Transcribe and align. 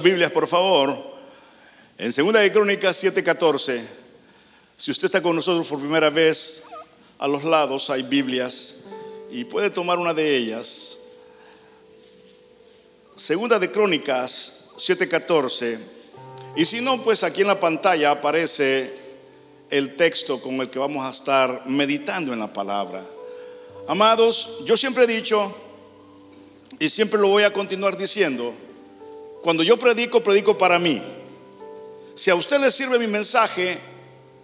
Biblias, 0.00 0.30
por 0.30 0.46
favor, 0.46 0.96
en 1.98 2.12
Segunda 2.12 2.38
de 2.38 2.52
Crónicas 2.52 3.02
7:14. 3.02 3.82
Si 4.76 4.92
usted 4.92 5.06
está 5.06 5.20
con 5.20 5.34
nosotros 5.34 5.66
por 5.66 5.80
primera 5.80 6.08
vez, 6.08 6.62
a 7.18 7.26
los 7.26 7.42
lados 7.42 7.90
hay 7.90 8.04
Biblias 8.04 8.84
y 9.28 9.42
puede 9.42 9.70
tomar 9.70 9.98
una 9.98 10.14
de 10.14 10.36
ellas. 10.36 10.98
Segunda 13.16 13.58
de 13.58 13.72
Crónicas 13.72 14.68
7:14. 14.76 15.80
Y 16.54 16.64
si 16.64 16.80
no, 16.80 17.02
pues 17.02 17.24
aquí 17.24 17.40
en 17.40 17.48
la 17.48 17.58
pantalla 17.58 18.12
aparece 18.12 18.94
el 19.68 19.96
texto 19.96 20.40
con 20.40 20.60
el 20.60 20.70
que 20.70 20.78
vamos 20.78 21.04
a 21.04 21.10
estar 21.10 21.64
meditando 21.66 22.32
en 22.32 22.38
la 22.38 22.52
palabra. 22.52 23.04
Amados, 23.88 24.60
yo 24.64 24.76
siempre 24.76 25.02
he 25.02 25.06
dicho 25.08 25.52
y 26.78 26.88
siempre 26.88 27.20
lo 27.20 27.26
voy 27.26 27.42
a 27.42 27.52
continuar 27.52 27.98
diciendo, 27.98 28.54
cuando 29.42 29.62
yo 29.62 29.78
predico, 29.78 30.22
predico 30.22 30.56
para 30.56 30.78
mí. 30.78 31.00
Si 32.14 32.30
a 32.30 32.34
usted 32.34 32.60
le 32.60 32.70
sirve 32.70 32.98
mi 32.98 33.06
mensaje, 33.06 33.78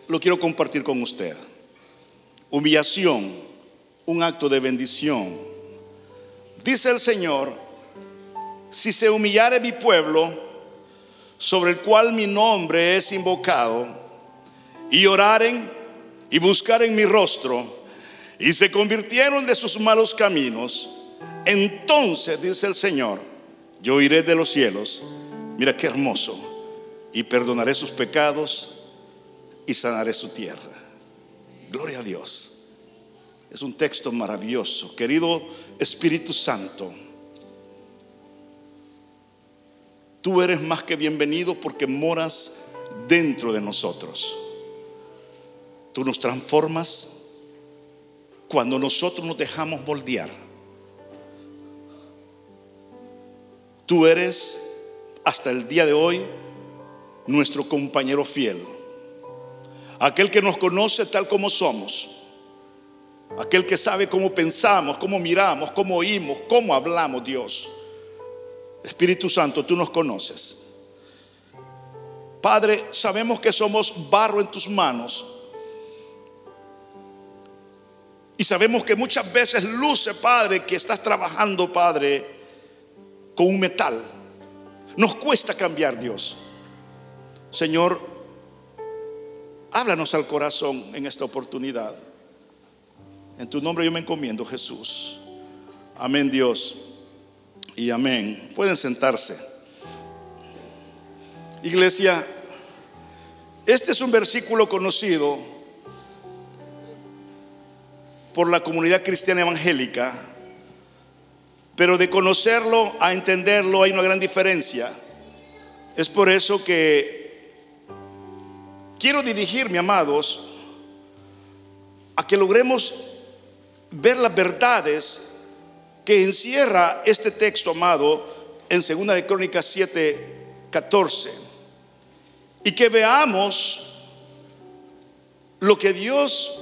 lo 0.09 0.21
quiero 0.21 0.39
compartir 0.39 0.85
con 0.85 1.03
usted. 1.03 1.37
Humillación, 2.51 3.35
un 4.07 4.23
acto 4.23 4.49
de 4.49 4.61
bendición. 4.61 5.37
Dice 6.63 6.91
el 6.91 7.01
Señor, 7.01 7.53
si 8.71 8.93
se 8.93 9.11
humillare 9.11 9.61
mi 9.61 9.73
pueblo, 9.73 10.33
sobre 11.39 11.73
el 11.73 11.79
cual 11.79 12.13
mi 12.13 12.27
nombre 12.27 12.97
es 12.97 13.13
invocado, 13.13 13.87
y 14.91 15.07
oraren 15.07 15.69
y 16.31 16.39
buscaren 16.39 16.95
mi 16.95 17.05
rostro, 17.05 17.85
y 18.39 18.53
se 18.53 18.71
convirtieron 18.71 19.47
de 19.47 19.55
sus 19.55 19.79
malos 19.79 20.15
caminos, 20.15 20.91
entonces, 21.45 22.41
dice 22.41 22.67
el 22.67 22.75
Señor, 22.75 23.21
yo 23.85 24.01
iré 24.01 24.23
de 24.23 24.35
los 24.35 24.51
cielos, 24.51 25.03
mira 25.59 25.77
qué 25.77 25.87
hermoso, 25.87 26.39
y 27.13 27.23
perdonaré 27.23 27.75
sus 27.75 27.91
pecados 27.91 28.81
y 29.67 29.75
sanaré 29.75 30.15
su 30.15 30.31
tierra. 30.31 30.73
Gloria 31.71 31.99
a 31.99 32.03
Dios. 32.03 32.63
Es 33.51 33.61
un 33.61 33.75
texto 33.75 34.11
maravilloso. 34.11 34.97
Querido 34.97 35.43
Espíritu 35.79 36.33
Santo, 36.33 36.95
tú 40.23 40.41
eres 40.41 40.63
más 40.63 40.83
que 40.83 40.97
bienvenido 40.97 41.55
porque 41.55 41.87
moras 41.87 42.53
dentro 43.07 43.53
de 43.53 43.61
nosotros. 43.61 44.35
Tú 45.93 46.05
nos 46.07 46.19
transformas 46.19 47.11
cuando 48.49 48.79
nosotros 48.79 49.27
nos 49.27 49.37
dejamos 49.37 49.87
moldear 49.87 50.31
Tú 53.87 54.07
eres 54.07 54.61
hasta 55.25 55.51
el 55.51 55.69
día 55.69 55.85
de 55.85 55.93
hoy 55.93 56.25
nuestro 57.27 57.69
compañero 57.69 58.25
fiel. 58.25 58.65
Aquel 59.99 60.31
que 60.31 60.43
nos 60.43 60.57
conoce 60.57 61.07
tal 61.07 61.29
como 61.29 61.51
somos. 61.51 62.11
Aquel 63.39 63.67
que 63.67 63.77
sabe 63.77 64.09
cómo 64.09 64.31
pensamos, 64.33 64.97
cómo 64.99 65.19
miramos, 65.19 65.71
cómo 65.73 65.97
oímos, 65.97 66.39
cómo 66.49 66.75
hablamos, 66.75 67.25
Dios. 67.25 67.69
Espíritu 68.83 69.29
Santo, 69.29 69.65
tú 69.65 69.77
nos 69.77 69.91
conoces. 69.91 70.63
Padre, 72.41 72.85
sabemos 72.91 73.41
que 73.41 73.53
somos 73.53 74.11
barro 74.11 74.41
en 74.41 74.51
tus 74.51 74.69
manos. 74.69 75.25
Y 78.37 78.45
sabemos 78.45 78.85
que 78.85 78.95
muchas 78.95 79.33
veces 79.33 79.65
luce, 79.65 80.13
Padre, 80.15 80.65
que 80.65 80.77
estás 80.77 81.03
trabajando, 81.03 81.73
Padre, 81.73 82.35
con 83.35 83.47
un 83.47 83.61
metal. 83.61 84.03
Nos 84.97 85.17
cuesta 85.17 85.55
cambiar, 85.55 85.99
Dios. 85.99 86.37
Señor, 87.51 88.01
háblanos 89.73 90.15
al 90.15 90.27
corazón 90.27 90.85
en 90.95 91.07
esta 91.07 91.25
oportunidad. 91.25 91.95
En 93.39 93.49
tu 93.49 93.61
nombre 93.61 93.85
yo 93.85 93.93
me 93.93 94.01
encomiendo, 94.01 94.45
Jesús. 94.45 95.19
Amén, 95.97 96.31
Dios. 96.31 96.77
Y 97.77 97.91
amén. 97.91 98.51
Pueden 98.55 98.77
sentarse. 98.77 99.37
Iglesia, 101.63 102.25
este 103.67 103.93
es 103.93 104.01
un 104.01 104.11
versículo 104.11 104.69
conocido 104.69 105.39
por 108.35 108.51
la 108.51 108.61
comunidad 108.61 109.03
cristiana 109.03 109.41
evangélica 109.41 110.34
pero 111.77 111.99
de 111.99 112.09
conocerlo 112.09 112.95
a 113.01 113.13
entenderlo 113.13 113.83
hay 113.83 113.91
una 113.93 114.03
gran 114.03 114.21
diferencia. 114.21 114.93
Es 115.97 116.09
por 116.09 116.29
eso 116.29 116.63
que 116.63 117.53
quiero 118.99 119.23
dirigirme, 119.23 119.79
amados, 119.79 120.51
a 122.17 122.27
que 122.27 122.37
logremos 122.37 122.95
ver 123.91 124.17
las 124.17 124.35
verdades 124.35 125.31
que 126.05 126.23
encierra 126.23 127.03
este 127.05 127.31
texto, 127.31 127.71
amado, 127.71 128.27
en 128.69 128.81
2 128.81 129.07
de 129.15 129.27
Crónicas 129.27 129.67
7, 129.67 130.19
14. 130.71 131.31
Y 132.65 132.73
que 132.73 132.89
veamos 132.89 133.95
lo 135.61 135.79
que 135.79 135.93
Dios 135.93 136.59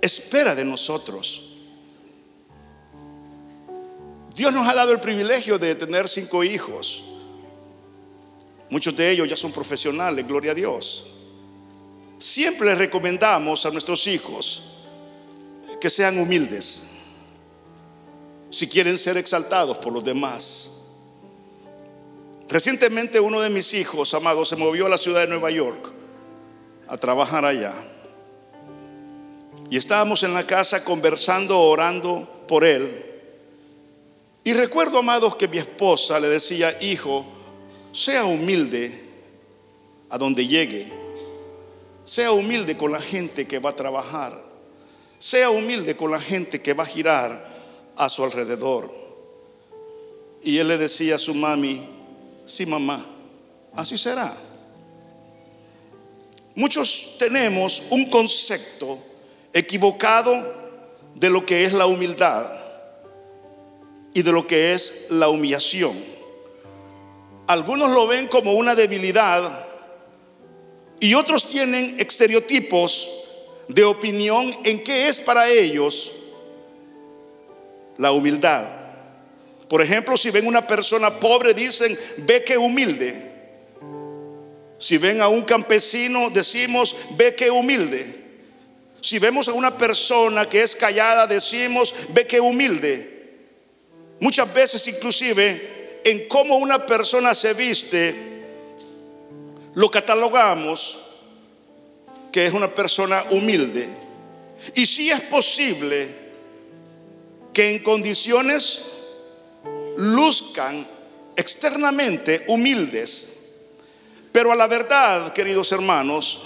espera 0.00 0.54
de 0.54 0.64
nosotros. 0.64 1.45
Dios 4.36 4.52
nos 4.52 4.68
ha 4.68 4.74
dado 4.74 4.92
el 4.92 5.00
privilegio 5.00 5.58
de 5.58 5.74
tener 5.74 6.10
cinco 6.10 6.44
hijos. 6.44 7.04
Muchos 8.68 8.94
de 8.94 9.10
ellos 9.10 9.26
ya 9.26 9.36
son 9.36 9.50
profesionales, 9.50 10.28
gloria 10.28 10.52
a 10.52 10.54
Dios. 10.54 11.06
Siempre 12.18 12.66
les 12.66 12.76
recomendamos 12.76 13.64
a 13.64 13.70
nuestros 13.70 14.06
hijos 14.06 14.74
que 15.80 15.88
sean 15.88 16.18
humildes 16.18 16.82
si 18.50 18.68
quieren 18.68 18.98
ser 18.98 19.16
exaltados 19.16 19.78
por 19.78 19.94
los 19.94 20.04
demás. 20.04 20.82
Recientemente 22.46 23.18
uno 23.18 23.40
de 23.40 23.48
mis 23.48 23.72
hijos, 23.72 24.12
amados, 24.12 24.50
se 24.50 24.56
movió 24.56 24.84
a 24.84 24.90
la 24.90 24.98
ciudad 24.98 25.22
de 25.22 25.28
Nueva 25.28 25.50
York 25.50 25.90
a 26.88 26.98
trabajar 26.98 27.46
allá. 27.46 27.72
Y 29.70 29.78
estábamos 29.78 30.22
en 30.24 30.34
la 30.34 30.46
casa 30.46 30.84
conversando, 30.84 31.58
orando 31.58 32.44
por 32.46 32.64
él. 32.64 33.15
Y 34.46 34.52
recuerdo, 34.52 34.98
amados, 34.98 35.34
que 35.34 35.48
mi 35.48 35.58
esposa 35.58 36.20
le 36.20 36.28
decía, 36.28 36.78
hijo, 36.80 37.26
sea 37.90 38.26
humilde 38.26 38.96
a 40.08 40.16
donde 40.16 40.46
llegue. 40.46 40.86
Sea 42.04 42.30
humilde 42.30 42.76
con 42.76 42.92
la 42.92 43.00
gente 43.00 43.48
que 43.48 43.58
va 43.58 43.70
a 43.70 43.74
trabajar. 43.74 44.40
Sea 45.18 45.50
humilde 45.50 45.96
con 45.96 46.12
la 46.12 46.20
gente 46.20 46.62
que 46.62 46.74
va 46.74 46.84
a 46.84 46.86
girar 46.86 47.44
a 47.96 48.08
su 48.08 48.22
alrededor. 48.22 48.88
Y 50.44 50.58
él 50.58 50.68
le 50.68 50.78
decía 50.78 51.16
a 51.16 51.18
su 51.18 51.34
mami, 51.34 51.84
sí 52.44 52.66
mamá, 52.66 53.04
así 53.74 53.98
será. 53.98 54.32
Muchos 56.54 57.16
tenemos 57.18 57.82
un 57.90 58.08
concepto 58.08 58.96
equivocado 59.52 60.54
de 61.16 61.30
lo 61.30 61.44
que 61.44 61.64
es 61.64 61.72
la 61.72 61.86
humildad 61.86 62.65
y 64.16 64.22
de 64.22 64.32
lo 64.32 64.46
que 64.46 64.72
es 64.72 65.08
la 65.10 65.28
humillación. 65.28 65.94
Algunos 67.46 67.90
lo 67.90 68.06
ven 68.06 68.28
como 68.28 68.54
una 68.54 68.74
debilidad 68.74 69.66
y 70.98 71.12
otros 71.12 71.46
tienen 71.46 71.96
estereotipos 72.00 73.10
de 73.68 73.84
opinión 73.84 74.56
en 74.64 74.82
qué 74.82 75.10
es 75.10 75.20
para 75.20 75.50
ellos 75.50 76.14
la 77.98 78.12
humildad. 78.12 78.66
Por 79.68 79.82
ejemplo, 79.82 80.16
si 80.16 80.30
ven 80.30 80.46
una 80.46 80.66
persona 80.66 81.20
pobre, 81.20 81.52
dicen, 81.52 81.98
ve 82.16 82.42
que 82.42 82.56
humilde. 82.56 83.14
Si 84.78 84.96
ven 84.96 85.20
a 85.20 85.28
un 85.28 85.42
campesino, 85.42 86.30
decimos, 86.30 86.96
ve 87.18 87.34
que 87.34 87.50
humilde. 87.50 88.16
Si 89.02 89.18
vemos 89.18 89.46
a 89.48 89.52
una 89.52 89.76
persona 89.76 90.48
que 90.48 90.62
es 90.62 90.74
callada, 90.74 91.26
decimos, 91.26 91.94
ve 92.14 92.26
que 92.26 92.40
humilde. 92.40 93.15
Muchas 94.20 94.52
veces 94.52 94.86
inclusive 94.88 96.00
en 96.04 96.28
cómo 96.28 96.56
una 96.56 96.86
persona 96.86 97.34
se 97.34 97.52
viste, 97.52 98.14
lo 99.74 99.90
catalogamos 99.90 100.98
que 102.32 102.46
es 102.46 102.52
una 102.54 102.74
persona 102.74 103.24
humilde. 103.30 103.88
Y 104.74 104.86
si 104.86 105.10
es 105.10 105.20
posible 105.22 106.08
que 107.52 107.70
en 107.70 107.82
condiciones 107.82 108.82
luzcan 109.96 110.86
externamente 111.34 112.44
humildes, 112.46 113.38
pero 114.32 114.52
a 114.52 114.56
la 114.56 114.66
verdad, 114.66 115.32
queridos 115.32 115.72
hermanos, 115.72 116.42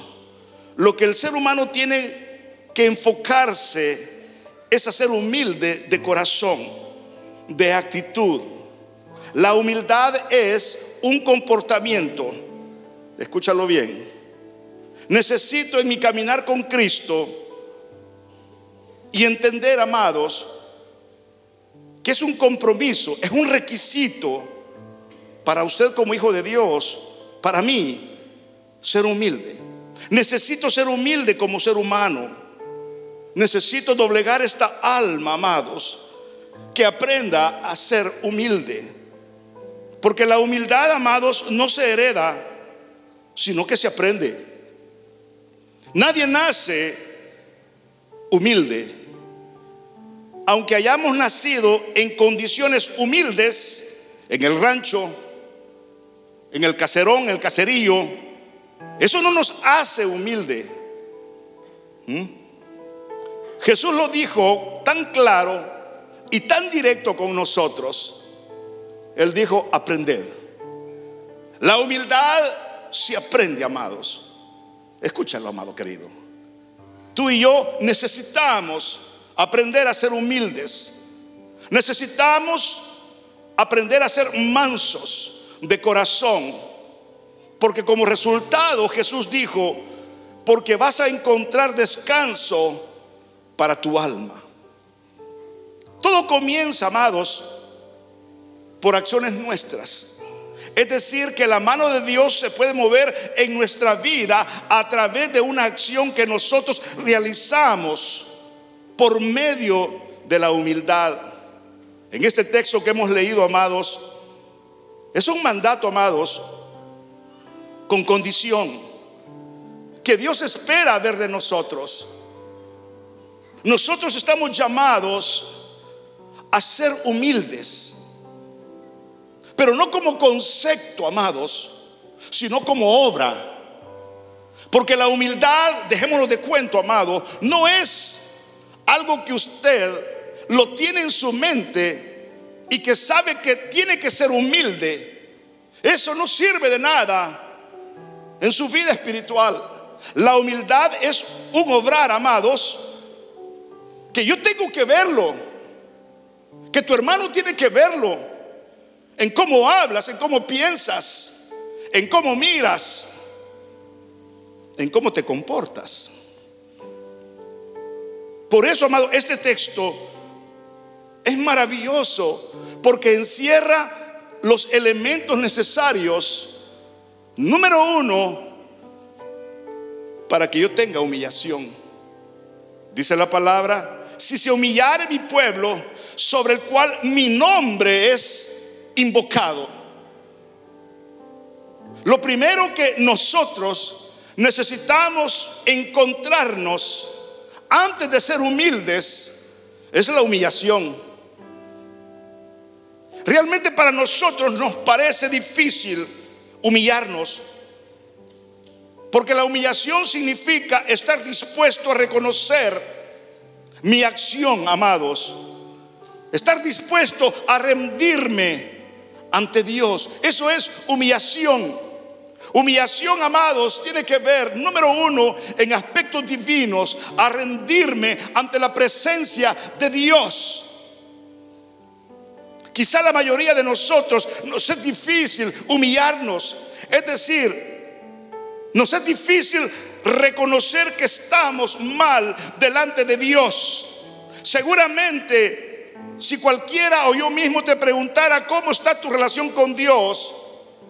lo 0.76 0.96
que 0.96 1.04
el 1.04 1.14
ser 1.14 1.34
humano 1.34 1.68
tiene 1.68 2.30
que 2.72 2.86
enfocarse 2.86 4.08
es 4.70 4.86
a 4.86 4.92
ser 4.92 5.10
humilde 5.10 5.86
de 5.88 6.00
corazón 6.00 6.89
de 7.50 7.72
actitud. 7.72 8.40
La 9.34 9.54
humildad 9.54 10.32
es 10.32 10.98
un 11.02 11.20
comportamiento, 11.20 12.30
escúchalo 13.18 13.66
bien, 13.66 14.08
necesito 15.08 15.78
en 15.78 15.88
mi 15.88 15.98
caminar 15.98 16.44
con 16.44 16.62
Cristo 16.62 17.28
y 19.12 19.24
entender, 19.24 19.78
amados, 19.80 20.46
que 22.02 22.12
es 22.12 22.22
un 22.22 22.34
compromiso, 22.34 23.16
es 23.20 23.30
un 23.30 23.48
requisito 23.48 24.42
para 25.44 25.64
usted 25.64 25.92
como 25.94 26.14
hijo 26.14 26.32
de 26.32 26.42
Dios, 26.42 26.98
para 27.42 27.60
mí, 27.60 28.10
ser 28.80 29.04
humilde. 29.04 29.58
Necesito 30.10 30.70
ser 30.70 30.88
humilde 30.88 31.36
como 31.36 31.60
ser 31.60 31.76
humano. 31.76 32.38
Necesito 33.34 33.94
doblegar 33.94 34.42
esta 34.42 34.80
alma, 34.82 35.34
amados, 35.34 36.09
que 36.74 36.84
aprenda 36.84 37.60
a 37.60 37.74
ser 37.76 38.10
humilde. 38.22 38.82
Porque 40.00 40.26
la 40.26 40.38
humildad, 40.38 40.90
amados, 40.92 41.46
no 41.50 41.68
se 41.68 41.92
hereda, 41.92 42.36
sino 43.34 43.66
que 43.66 43.76
se 43.76 43.86
aprende. 43.86 44.46
Nadie 45.94 46.26
nace 46.26 46.96
humilde. 48.30 48.94
Aunque 50.46 50.74
hayamos 50.74 51.16
nacido 51.16 51.82
en 51.94 52.16
condiciones 52.16 52.92
humildes, 52.96 53.98
en 54.28 54.42
el 54.42 54.60
rancho, 54.60 55.08
en 56.52 56.64
el 56.64 56.76
caserón, 56.76 57.24
en 57.24 57.30
el 57.30 57.40
caserillo, 57.40 58.06
eso 58.98 59.20
no 59.22 59.30
nos 59.32 59.54
hace 59.62 60.06
humilde. 60.06 60.66
¿Mm? 62.06 62.24
Jesús 63.60 63.94
lo 63.94 64.08
dijo 64.08 64.82
tan 64.84 65.12
claro 65.12 65.79
y 66.30 66.40
tan 66.40 66.70
directo 66.70 67.16
con 67.16 67.34
nosotros 67.34 68.20
él 69.16 69.34
dijo, 69.34 69.68
aprended. 69.72 70.24
La 71.60 71.78
humildad 71.78 72.42
se 72.90 73.16
aprende, 73.16 73.62
amados. 73.64 74.34
Escúchalo, 75.00 75.48
amado 75.48 75.74
querido. 75.74 76.08
Tú 77.14 77.28
y 77.28 77.40
yo 77.40 77.76
necesitamos 77.80 79.00
aprender 79.36 79.86
a 79.86 79.94
ser 79.94 80.12
humildes. 80.12 81.02
Necesitamos 81.70 82.80
aprender 83.56 84.02
a 84.02 84.08
ser 84.08 84.34
mansos 84.38 85.42
de 85.60 85.80
corazón. 85.80 86.54
Porque 87.58 87.84
como 87.84 88.06
resultado 88.06 88.88
Jesús 88.88 89.28
dijo, 89.28 89.76
porque 90.46 90.76
vas 90.76 91.00
a 91.00 91.08
encontrar 91.08 91.74
descanso 91.74 92.86
para 93.56 93.78
tu 93.78 93.98
alma. 93.98 94.42
Todo 96.10 96.26
comienza, 96.26 96.88
amados, 96.88 97.40
por 98.80 98.96
acciones 98.96 99.32
nuestras. 99.32 100.18
Es 100.74 100.88
decir, 100.88 101.36
que 101.36 101.46
la 101.46 101.60
mano 101.60 101.88
de 101.88 102.00
Dios 102.00 102.36
se 102.36 102.50
puede 102.50 102.74
mover 102.74 103.34
en 103.36 103.54
nuestra 103.54 103.94
vida 103.94 104.44
a 104.68 104.88
través 104.88 105.32
de 105.32 105.40
una 105.40 105.62
acción 105.62 106.10
que 106.10 106.26
nosotros 106.26 106.82
realizamos 107.04 108.26
por 108.96 109.20
medio 109.20 110.02
de 110.26 110.40
la 110.40 110.50
humildad. 110.50 111.16
En 112.10 112.24
este 112.24 112.42
texto 112.42 112.82
que 112.82 112.90
hemos 112.90 113.08
leído, 113.08 113.44
amados, 113.44 114.00
es 115.14 115.28
un 115.28 115.40
mandato, 115.44 115.86
amados, 115.86 116.42
con 117.86 118.02
condición 118.02 118.80
que 120.02 120.16
Dios 120.16 120.42
espera 120.42 120.98
ver 120.98 121.16
de 121.16 121.28
nosotros. 121.28 122.08
Nosotros 123.62 124.16
estamos 124.16 124.50
llamados 124.50 125.58
a 126.50 126.60
ser 126.60 126.92
humildes 127.04 128.00
pero 129.60 129.74
no 129.74 129.90
como 129.90 130.16
concepto, 130.16 131.06
amados, 131.06 131.70
sino 132.30 132.64
como 132.64 132.90
obra. 133.04 133.58
Porque 134.70 134.96
la 134.96 135.06
humildad, 135.06 135.82
dejémonos 135.90 136.30
de 136.30 136.38
cuento, 136.38 136.80
amado, 136.80 137.22
no 137.42 137.68
es 137.68 138.20
algo 138.86 139.22
que 139.22 139.34
usted 139.34 140.46
lo 140.48 140.70
tiene 140.70 141.02
en 141.02 141.10
su 141.10 141.30
mente 141.34 142.30
y 142.70 142.78
que 142.78 142.96
sabe 142.96 143.34
que 143.34 143.54
tiene 143.54 143.98
que 143.98 144.10
ser 144.10 144.30
humilde. 144.30 145.36
Eso 145.82 146.14
no 146.14 146.26
sirve 146.26 146.70
de 146.70 146.78
nada 146.78 148.38
en 148.40 148.50
su 148.50 148.66
vida 148.70 148.92
espiritual. 148.92 149.62
La 150.14 150.38
humildad 150.38 150.90
es 151.02 151.22
un 151.52 151.70
obrar, 151.70 152.10
amados, 152.10 152.80
que 154.10 154.24
yo 154.24 154.40
tengo 154.40 154.72
que 154.72 154.84
verlo, 154.86 155.34
que 156.72 156.82
tu 156.82 156.94
hermano 156.94 157.30
tiene 157.30 157.54
que 157.54 157.68
verlo 157.68 158.18
en 159.16 159.30
cómo 159.30 159.68
hablas, 159.68 160.08
en 160.08 160.16
cómo 160.16 160.46
piensas, 160.46 161.48
en 161.92 162.08
cómo 162.08 162.34
miras, 162.36 163.12
en 164.76 164.88
cómo 164.90 165.12
te 165.12 165.22
comportas. 165.24 166.12
Por 168.48 168.66
eso, 168.66 168.86
amado, 168.86 169.10
este 169.12 169.36
texto 169.36 169.94
es 171.24 171.36
maravilloso 171.36 172.52
porque 172.82 173.14
encierra 173.14 174.38
los 174.42 174.72
elementos 174.72 175.36
necesarios, 175.36 176.60
número 177.36 177.96
uno, 177.98 178.50
para 180.28 180.50
que 180.50 180.60
yo 180.60 180.70
tenga 180.70 181.00
humillación. 181.00 181.70
Dice 182.94 183.16
la 183.16 183.28
palabra, 183.28 184.06
si 184.16 184.38
se 184.38 184.50
humillare 184.50 185.06
mi 185.08 185.18
pueblo, 185.18 185.80
sobre 186.20 186.52
el 186.52 186.60
cual 186.60 186.92
mi 187.04 187.30
nombre 187.30 188.12
es 188.12 188.92
invocado. 188.96 189.66
Lo 192.04 192.20
primero 192.20 192.74
que 192.74 192.96
nosotros 192.98 194.10
necesitamos 194.36 195.62
encontrarnos 195.64 197.08
antes 197.70 198.10
de 198.10 198.20
ser 198.20 198.38
humildes 198.42 199.46
es 199.90 200.08
la 200.08 200.20
humillación. 200.20 200.94
Realmente 203.24 203.72
para 203.72 203.90
nosotros 203.90 204.52
nos 204.52 204.76
parece 204.76 205.30
difícil 205.30 206.06
humillarnos, 206.60 207.40
porque 209.10 209.34
la 209.34 209.44
humillación 209.44 210.06
significa 210.06 210.84
estar 210.86 211.24
dispuesto 211.24 211.90
a 211.90 211.94
reconocer 211.94 213.00
mi 213.82 214.02
acción, 214.02 214.68
amados, 214.68 215.32
estar 216.32 216.62
dispuesto 216.62 217.44
a 217.46 217.58
rendirme 217.58 218.80
ante 219.30 219.62
Dios. 219.62 220.10
Eso 220.22 220.50
es 220.50 220.70
humillación. 220.86 221.90
Humillación, 222.52 223.22
amados, 223.22 223.82
tiene 223.82 224.02
que 224.02 224.18
ver, 224.18 224.56
número 224.56 224.90
uno, 224.90 225.36
en 225.56 225.72
aspectos 225.72 226.26
divinos, 226.26 226.96
a 227.16 227.28
rendirme 227.28 228.18
ante 228.34 228.58
la 228.58 228.74
presencia 228.74 229.56
de 229.78 229.88
Dios. 229.88 230.64
Quizá 232.72 233.02
la 233.02 233.12
mayoría 233.12 233.54
de 233.54 233.62
nosotros 233.62 234.28
nos 234.44 234.68
es 234.68 234.82
difícil 234.82 235.52
humillarnos. 235.68 236.56
Es 236.90 237.06
decir, 237.06 237.70
nos 238.74 238.92
es 238.92 239.04
difícil 239.04 239.70
reconocer 240.04 240.96
que 240.96 241.04
estamos 241.04 241.78
mal 241.78 242.34
delante 242.58 243.04
de 243.04 243.16
Dios. 243.16 244.00
Seguramente 244.42 245.69
si 246.20 246.38
cualquiera 246.38 247.08
o 247.08 247.14
yo 247.14 247.30
mismo 247.30 247.64
te 247.64 247.76
preguntara 247.76 248.46
cómo 248.46 248.70
está 248.70 249.00
tu 249.00 249.10
relación 249.10 249.50
con 249.50 249.74
Dios, 249.74 250.34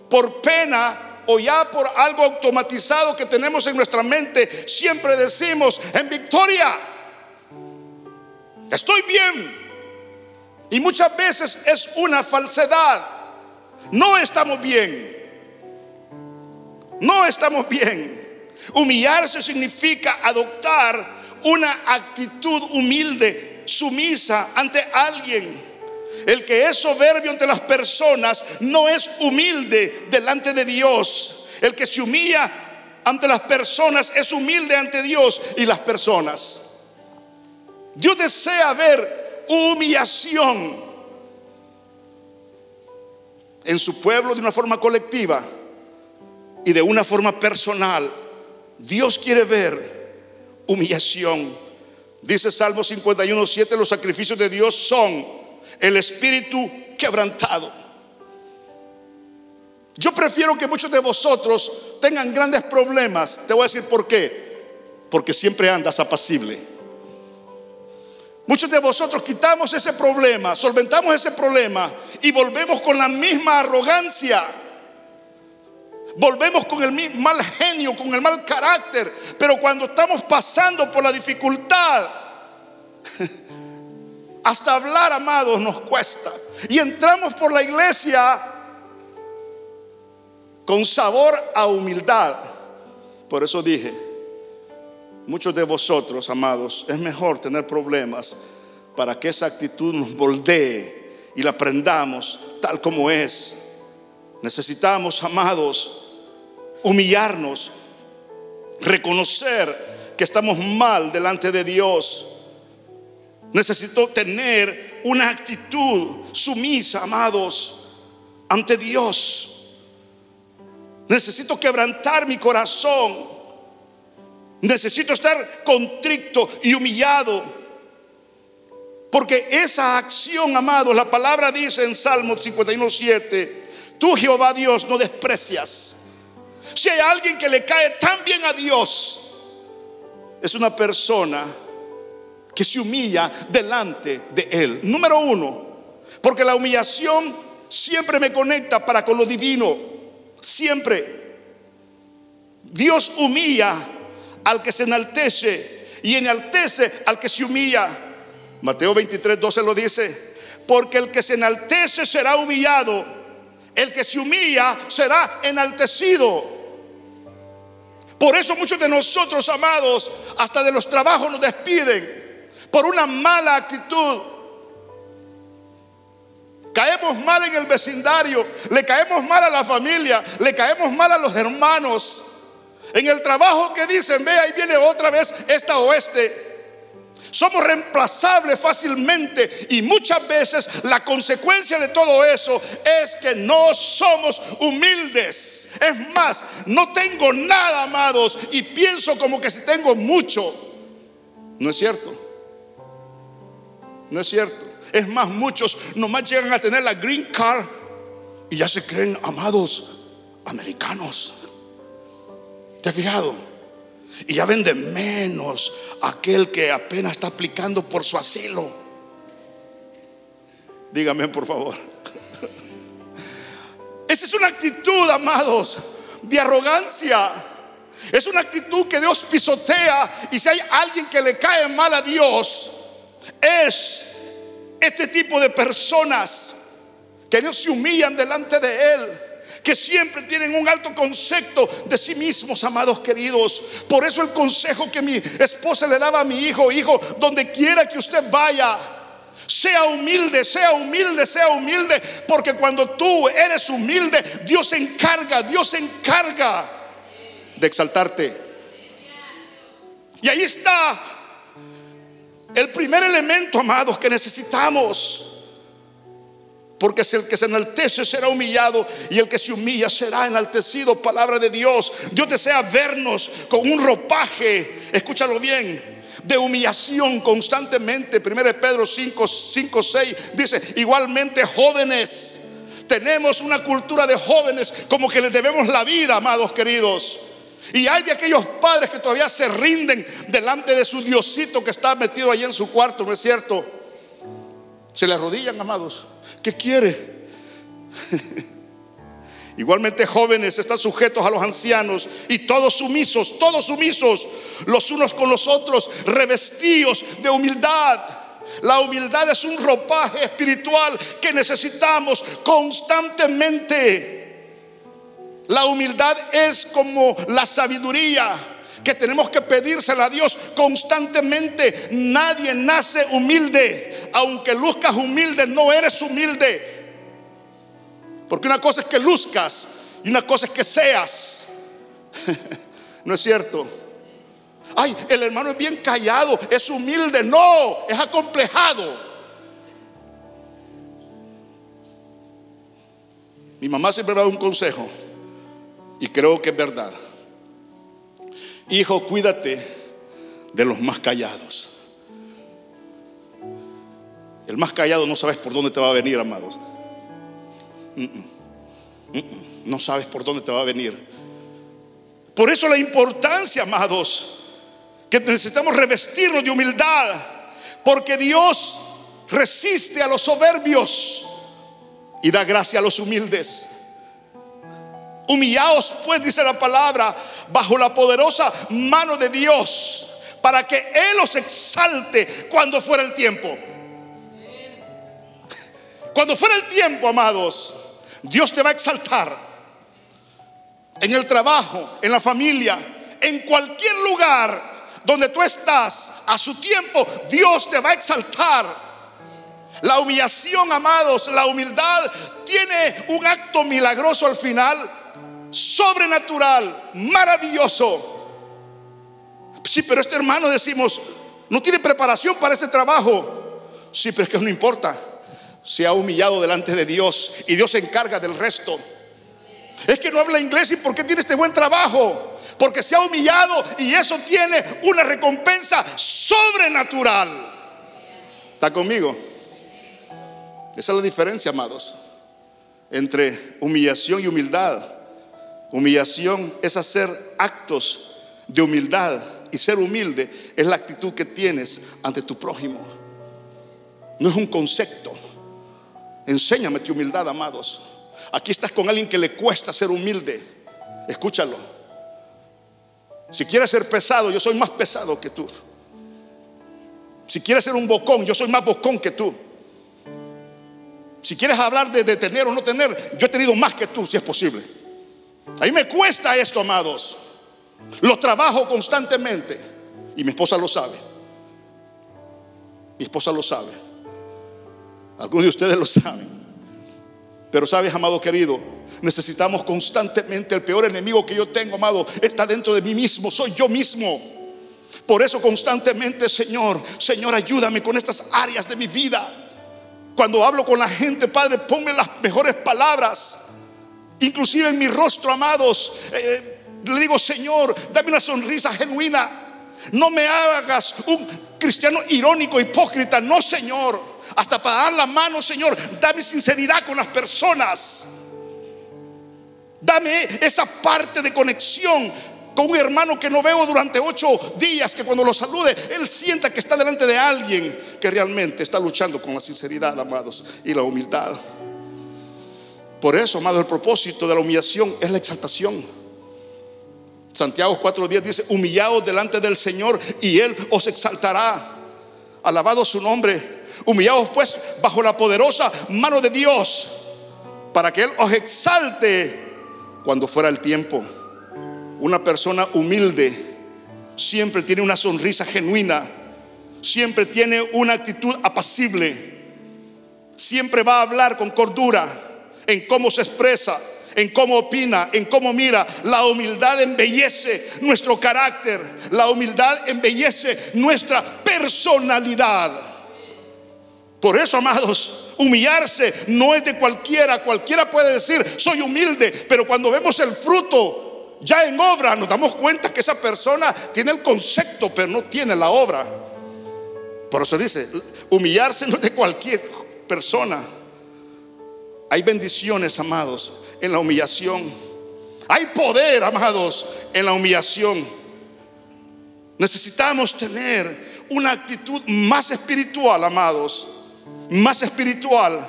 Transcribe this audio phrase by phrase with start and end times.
[0.09, 6.09] por pena o ya por algo automatizado que tenemos en nuestra mente, siempre decimos, en
[6.09, 6.77] victoria,
[8.71, 9.61] estoy bien.
[10.71, 13.07] Y muchas veces es una falsedad.
[13.93, 15.17] No estamos bien.
[17.01, 18.51] No estamos bien.
[18.75, 25.71] Humillarse significa adoptar una actitud humilde sumisa ante alguien.
[26.27, 31.47] El que es soberbio ante las personas no es humilde delante de Dios.
[31.61, 32.51] El que se humilla
[33.05, 36.61] ante las personas es humilde ante Dios y las personas.
[37.95, 40.91] Dios desea ver humillación
[43.65, 45.43] en su pueblo de una forma colectiva
[46.65, 48.11] y de una forma personal.
[48.79, 50.01] Dios quiere ver
[50.67, 51.70] humillación
[52.23, 55.27] Dice Salmo 51, 7, los sacrificios de Dios son
[55.79, 57.73] el espíritu quebrantado.
[59.97, 63.43] Yo prefiero que muchos de vosotros tengan grandes problemas.
[63.47, 64.51] Te voy a decir por qué.
[65.11, 66.59] Porque siempre andas apacible.
[68.47, 74.45] Muchos de vosotros quitamos ese problema, solventamos ese problema y volvemos con la misma arrogancia.
[76.17, 79.13] Volvemos con el mal genio, con el mal carácter.
[79.39, 82.09] Pero cuando estamos pasando por la dificultad,
[84.45, 86.33] hasta hablar, amados, nos cuesta.
[86.69, 88.41] Y entramos por la iglesia
[90.65, 92.37] con sabor a humildad.
[93.29, 93.93] Por eso dije,
[95.27, 98.37] muchos de vosotros, amados, es mejor tener problemas
[98.97, 101.01] para que esa actitud nos moldee
[101.37, 103.69] y la aprendamos tal como es.
[104.43, 106.00] Necesitamos, amados,
[106.83, 107.71] humillarnos,
[108.81, 112.27] reconocer que estamos mal delante de Dios.
[113.53, 117.89] Necesito tener una actitud sumisa, amados,
[118.49, 119.77] ante Dios.
[121.09, 123.29] Necesito quebrantar mi corazón.
[124.61, 127.43] Necesito estar contrito y humillado.
[129.11, 133.65] Porque esa acción, amados, la palabra dice en Salmo 51, 7,
[133.99, 136.00] tú Jehová Dios no desprecias
[136.75, 139.21] si hay alguien que le cae tan bien a Dios,
[140.43, 141.45] es una persona
[142.55, 144.81] que se humilla delante de Él.
[144.83, 145.67] Número uno,
[146.21, 147.35] porque la humillación
[147.69, 149.77] siempre me conecta para con lo divino.
[150.41, 151.21] Siempre.
[152.63, 153.75] Dios humilla
[154.45, 157.89] al que se enaltece y enaltece al que se humilla.
[158.63, 160.31] Mateo 23, 12 lo dice.
[160.67, 163.05] Porque el que se enaltece será humillado,
[163.75, 166.61] el que se humilla será enaltecido.
[168.19, 173.57] Por eso muchos de nosotros, amados, hasta de los trabajos nos despiden por una mala
[173.57, 174.21] actitud.
[176.75, 181.19] Caemos mal en el vecindario, le caemos mal a la familia, le caemos mal a
[181.19, 182.23] los hermanos.
[182.93, 186.50] En el trabajo que dicen, ve, ahí viene otra vez esta oeste.
[187.31, 192.61] Somos reemplazables fácilmente y muchas veces la consecuencia de todo eso
[193.03, 195.71] es que no somos humildes.
[195.81, 200.55] Es más, no tengo nada, amados, y pienso como que si tengo mucho.
[201.59, 202.15] No es cierto.
[204.11, 204.67] No es cierto.
[204.93, 207.67] Es más, muchos nomás llegan a tener la green card
[208.51, 209.99] y ya se creen amados
[210.45, 211.35] americanos.
[212.83, 213.50] ¿Te has fijado?
[214.27, 218.71] Y ya vende menos aquel que apenas está aplicando por su asilo.
[220.93, 221.75] Dígame, por favor.
[224.09, 225.79] Esa es una actitud, amados,
[226.23, 227.33] de arrogancia.
[228.13, 230.29] Es una actitud que Dios pisotea.
[230.33, 232.71] Y si hay alguien que le cae mal a Dios,
[233.41, 234.03] es
[234.81, 236.55] este tipo de personas
[237.31, 239.30] que no se humillan delante de Él
[239.63, 243.63] que siempre tienen un alto concepto de sí mismos, amados queridos.
[243.89, 247.87] Por eso el consejo que mi esposa le daba a mi hijo, hijo, donde quiera
[247.87, 248.79] que usted vaya,
[249.47, 255.69] sea humilde, sea humilde, sea humilde, porque cuando tú eres humilde, Dios se encarga, Dios
[255.69, 256.71] se encarga
[257.57, 258.37] de exaltarte.
[260.23, 261.01] Y ahí está
[262.55, 265.40] el primer elemento, amados, que necesitamos.
[266.81, 271.01] Porque si el que se enaltece será humillado y el que se humilla será enaltecido.
[271.03, 271.93] Palabra de Dios.
[272.11, 275.79] Dios desea vernos con un ropaje, escúchalo bien,
[276.25, 278.23] de humillación constantemente.
[278.25, 282.37] 1 Pedro 5, 5, 6 dice, igualmente jóvenes.
[282.87, 287.19] Tenemos una cultura de jóvenes como que les debemos la vida, amados queridos.
[287.75, 291.95] Y hay de aquellos padres que todavía se rinden delante de su Diosito que está
[291.95, 293.80] metido allí en su cuarto, ¿no es cierto?
[294.93, 296.07] Se le arrodillan, amados.
[296.43, 297.21] ¿Qué quiere?
[299.57, 304.27] Igualmente jóvenes están sujetos a los ancianos y todos sumisos, todos sumisos,
[304.67, 308.01] los unos con los otros, revestidos de humildad.
[308.63, 314.19] La humildad es un ropaje espiritual que necesitamos constantemente.
[315.49, 318.35] La humildad es como la sabiduría
[318.83, 321.89] que tenemos que pedírsela a Dios constantemente.
[321.93, 324.11] Nadie nace humilde.
[324.13, 326.79] Aunque luzcas humilde, no eres humilde.
[328.29, 329.67] Porque una cosa es que luzcas
[330.05, 331.49] y una cosa es que seas.
[333.05, 333.67] no es cierto.
[334.77, 337.25] Ay, el hermano es bien callado, es humilde.
[337.25, 339.11] No, es acomplejado.
[343.61, 344.89] Mi mamá siempre me da un consejo
[345.99, 346.93] y creo que es verdad.
[348.71, 349.61] Hijo, cuídate
[350.53, 351.71] de los más callados.
[354.47, 356.59] El más callado no sabes por dónde te va a venir, amados.
[357.97, 358.41] No
[359.65, 361.07] no sabes por dónde te va a venir.
[362.35, 364.39] Por eso la importancia, amados,
[365.11, 367.21] que necesitamos revestirnos de humildad,
[367.85, 368.79] porque Dios
[369.31, 371.25] resiste a los soberbios
[372.23, 373.67] y da gracia a los humildes.
[375.31, 377.15] Humillaos pues, dice la palabra,
[377.51, 380.09] bajo la poderosa mano de Dios,
[380.43, 383.57] para que Él os exalte cuando fuera el tiempo.
[386.13, 387.75] Cuando fuera el tiempo, amados,
[388.23, 389.37] Dios te va a exaltar.
[391.01, 392.77] En el trabajo, en la familia,
[393.21, 394.61] en cualquier lugar
[395.05, 398.67] donde tú estás, a su tiempo, Dios te va a exaltar.
[399.83, 402.11] La humillación, amados, la humildad
[402.45, 405.00] tiene un acto milagroso al final,
[405.51, 408.19] sobrenatural, maravilloso.
[409.65, 411.01] Sí, pero este hermano decimos,
[411.49, 413.69] no tiene preparación para este trabajo.
[413.93, 414.97] Sí, pero es que no importa.
[415.63, 418.79] Se ha humillado delante de Dios y Dios se encarga del resto.
[419.87, 422.39] Es que no habla inglés y ¿por qué tiene este buen trabajo?
[422.59, 427.29] Porque se ha humillado y eso tiene una recompensa sobrenatural.
[428.55, 429.17] ¿Está conmigo?
[430.77, 431.95] Esa es la diferencia, amados,
[432.91, 435.00] entre humillación y humildad.
[435.73, 438.13] Humillación es hacer actos
[438.49, 439.21] de humildad
[439.53, 442.81] y ser humilde es la actitud que tienes ante tu prójimo.
[444.19, 445.13] No es un concepto.
[446.27, 447.83] Enséñame tu humildad, amados.
[448.33, 450.43] Aquí estás con alguien que le cuesta ser humilde.
[451.09, 451.57] Escúchalo.
[453.31, 455.47] Si quieres ser pesado, yo soy más pesado que tú.
[457.27, 459.33] Si quieres ser un bocón, yo soy más bocón que tú.
[461.23, 464.17] Si quieres hablar de, tener o no tener, yo he tenido más que tú, si
[464.17, 464.63] es posible.
[465.61, 467.17] A mí me cuesta esto, amados.
[468.01, 469.61] Lo trabajo constantemente.
[470.17, 470.97] Y mi esposa lo sabe.
[472.99, 473.73] Mi esposa lo sabe.
[475.19, 476.29] Algunos de ustedes lo saben.
[477.51, 478.59] Pero sabes, amado querido,
[479.03, 483.53] necesitamos constantemente el peor enemigo que yo tengo, amado, está dentro de mí mismo, soy
[483.53, 484.21] yo mismo.
[485.07, 489.29] Por eso constantemente, Señor, Señor, ayúdame con estas áreas de mi vida.
[490.15, 493.39] Cuando hablo con la gente, Padre, ponme las mejores palabras.
[494.21, 499.31] Inclusive en mi rostro, amados, eh, le digo, Señor, dame una sonrisa genuina.
[499.93, 501.27] No me hagas un
[501.59, 503.21] cristiano irónico, hipócrita.
[503.21, 505.77] No, Señor hasta para dar la mano, Señor.
[506.01, 508.05] Dame sinceridad con las personas.
[509.81, 512.13] Dame esa parte de conexión
[512.55, 514.29] con un hermano que no veo durante ocho
[514.59, 518.79] días, que cuando lo salude, él sienta que está delante de alguien que realmente está
[518.79, 521.33] luchando con la sinceridad, amados, y la humildad.
[523.01, 525.85] Por eso, amado, el propósito de la humillación es la exaltación.
[527.33, 531.77] Santiago 4:10 dice, humillaos delante del Señor y Él os exaltará.
[532.43, 533.61] Alabado su nombre.
[533.87, 536.89] Humillaos pues bajo la poderosa mano de Dios
[537.73, 539.49] para que Él os exalte
[540.05, 541.03] cuando fuera el tiempo.
[542.01, 543.33] Una persona humilde
[544.17, 546.07] siempre tiene una sonrisa genuina,
[546.83, 549.17] siempre tiene una actitud apacible,
[550.37, 552.30] siempre va a hablar con cordura
[552.67, 553.81] en cómo se expresa,
[554.15, 555.87] en cómo opina, en cómo mira.
[556.05, 562.71] La humildad embellece nuestro carácter, la humildad embellece nuestra personalidad.
[564.21, 567.43] Por eso, amados, humillarse no es de cualquiera.
[567.43, 572.55] Cualquiera puede decir, soy humilde, pero cuando vemos el fruto ya en obra, nos damos
[572.55, 576.07] cuenta que esa persona tiene el concepto, pero no tiene la obra.
[577.31, 577.89] Por eso dice,
[578.29, 579.63] humillarse no es de cualquier
[580.07, 580.61] persona.
[582.11, 584.71] Hay bendiciones, amados, en la humillación.
[585.49, 588.07] Hay poder, amados, en la humillación.
[589.57, 593.87] Necesitamos tener una actitud más espiritual, amados
[594.51, 595.67] más espiritual.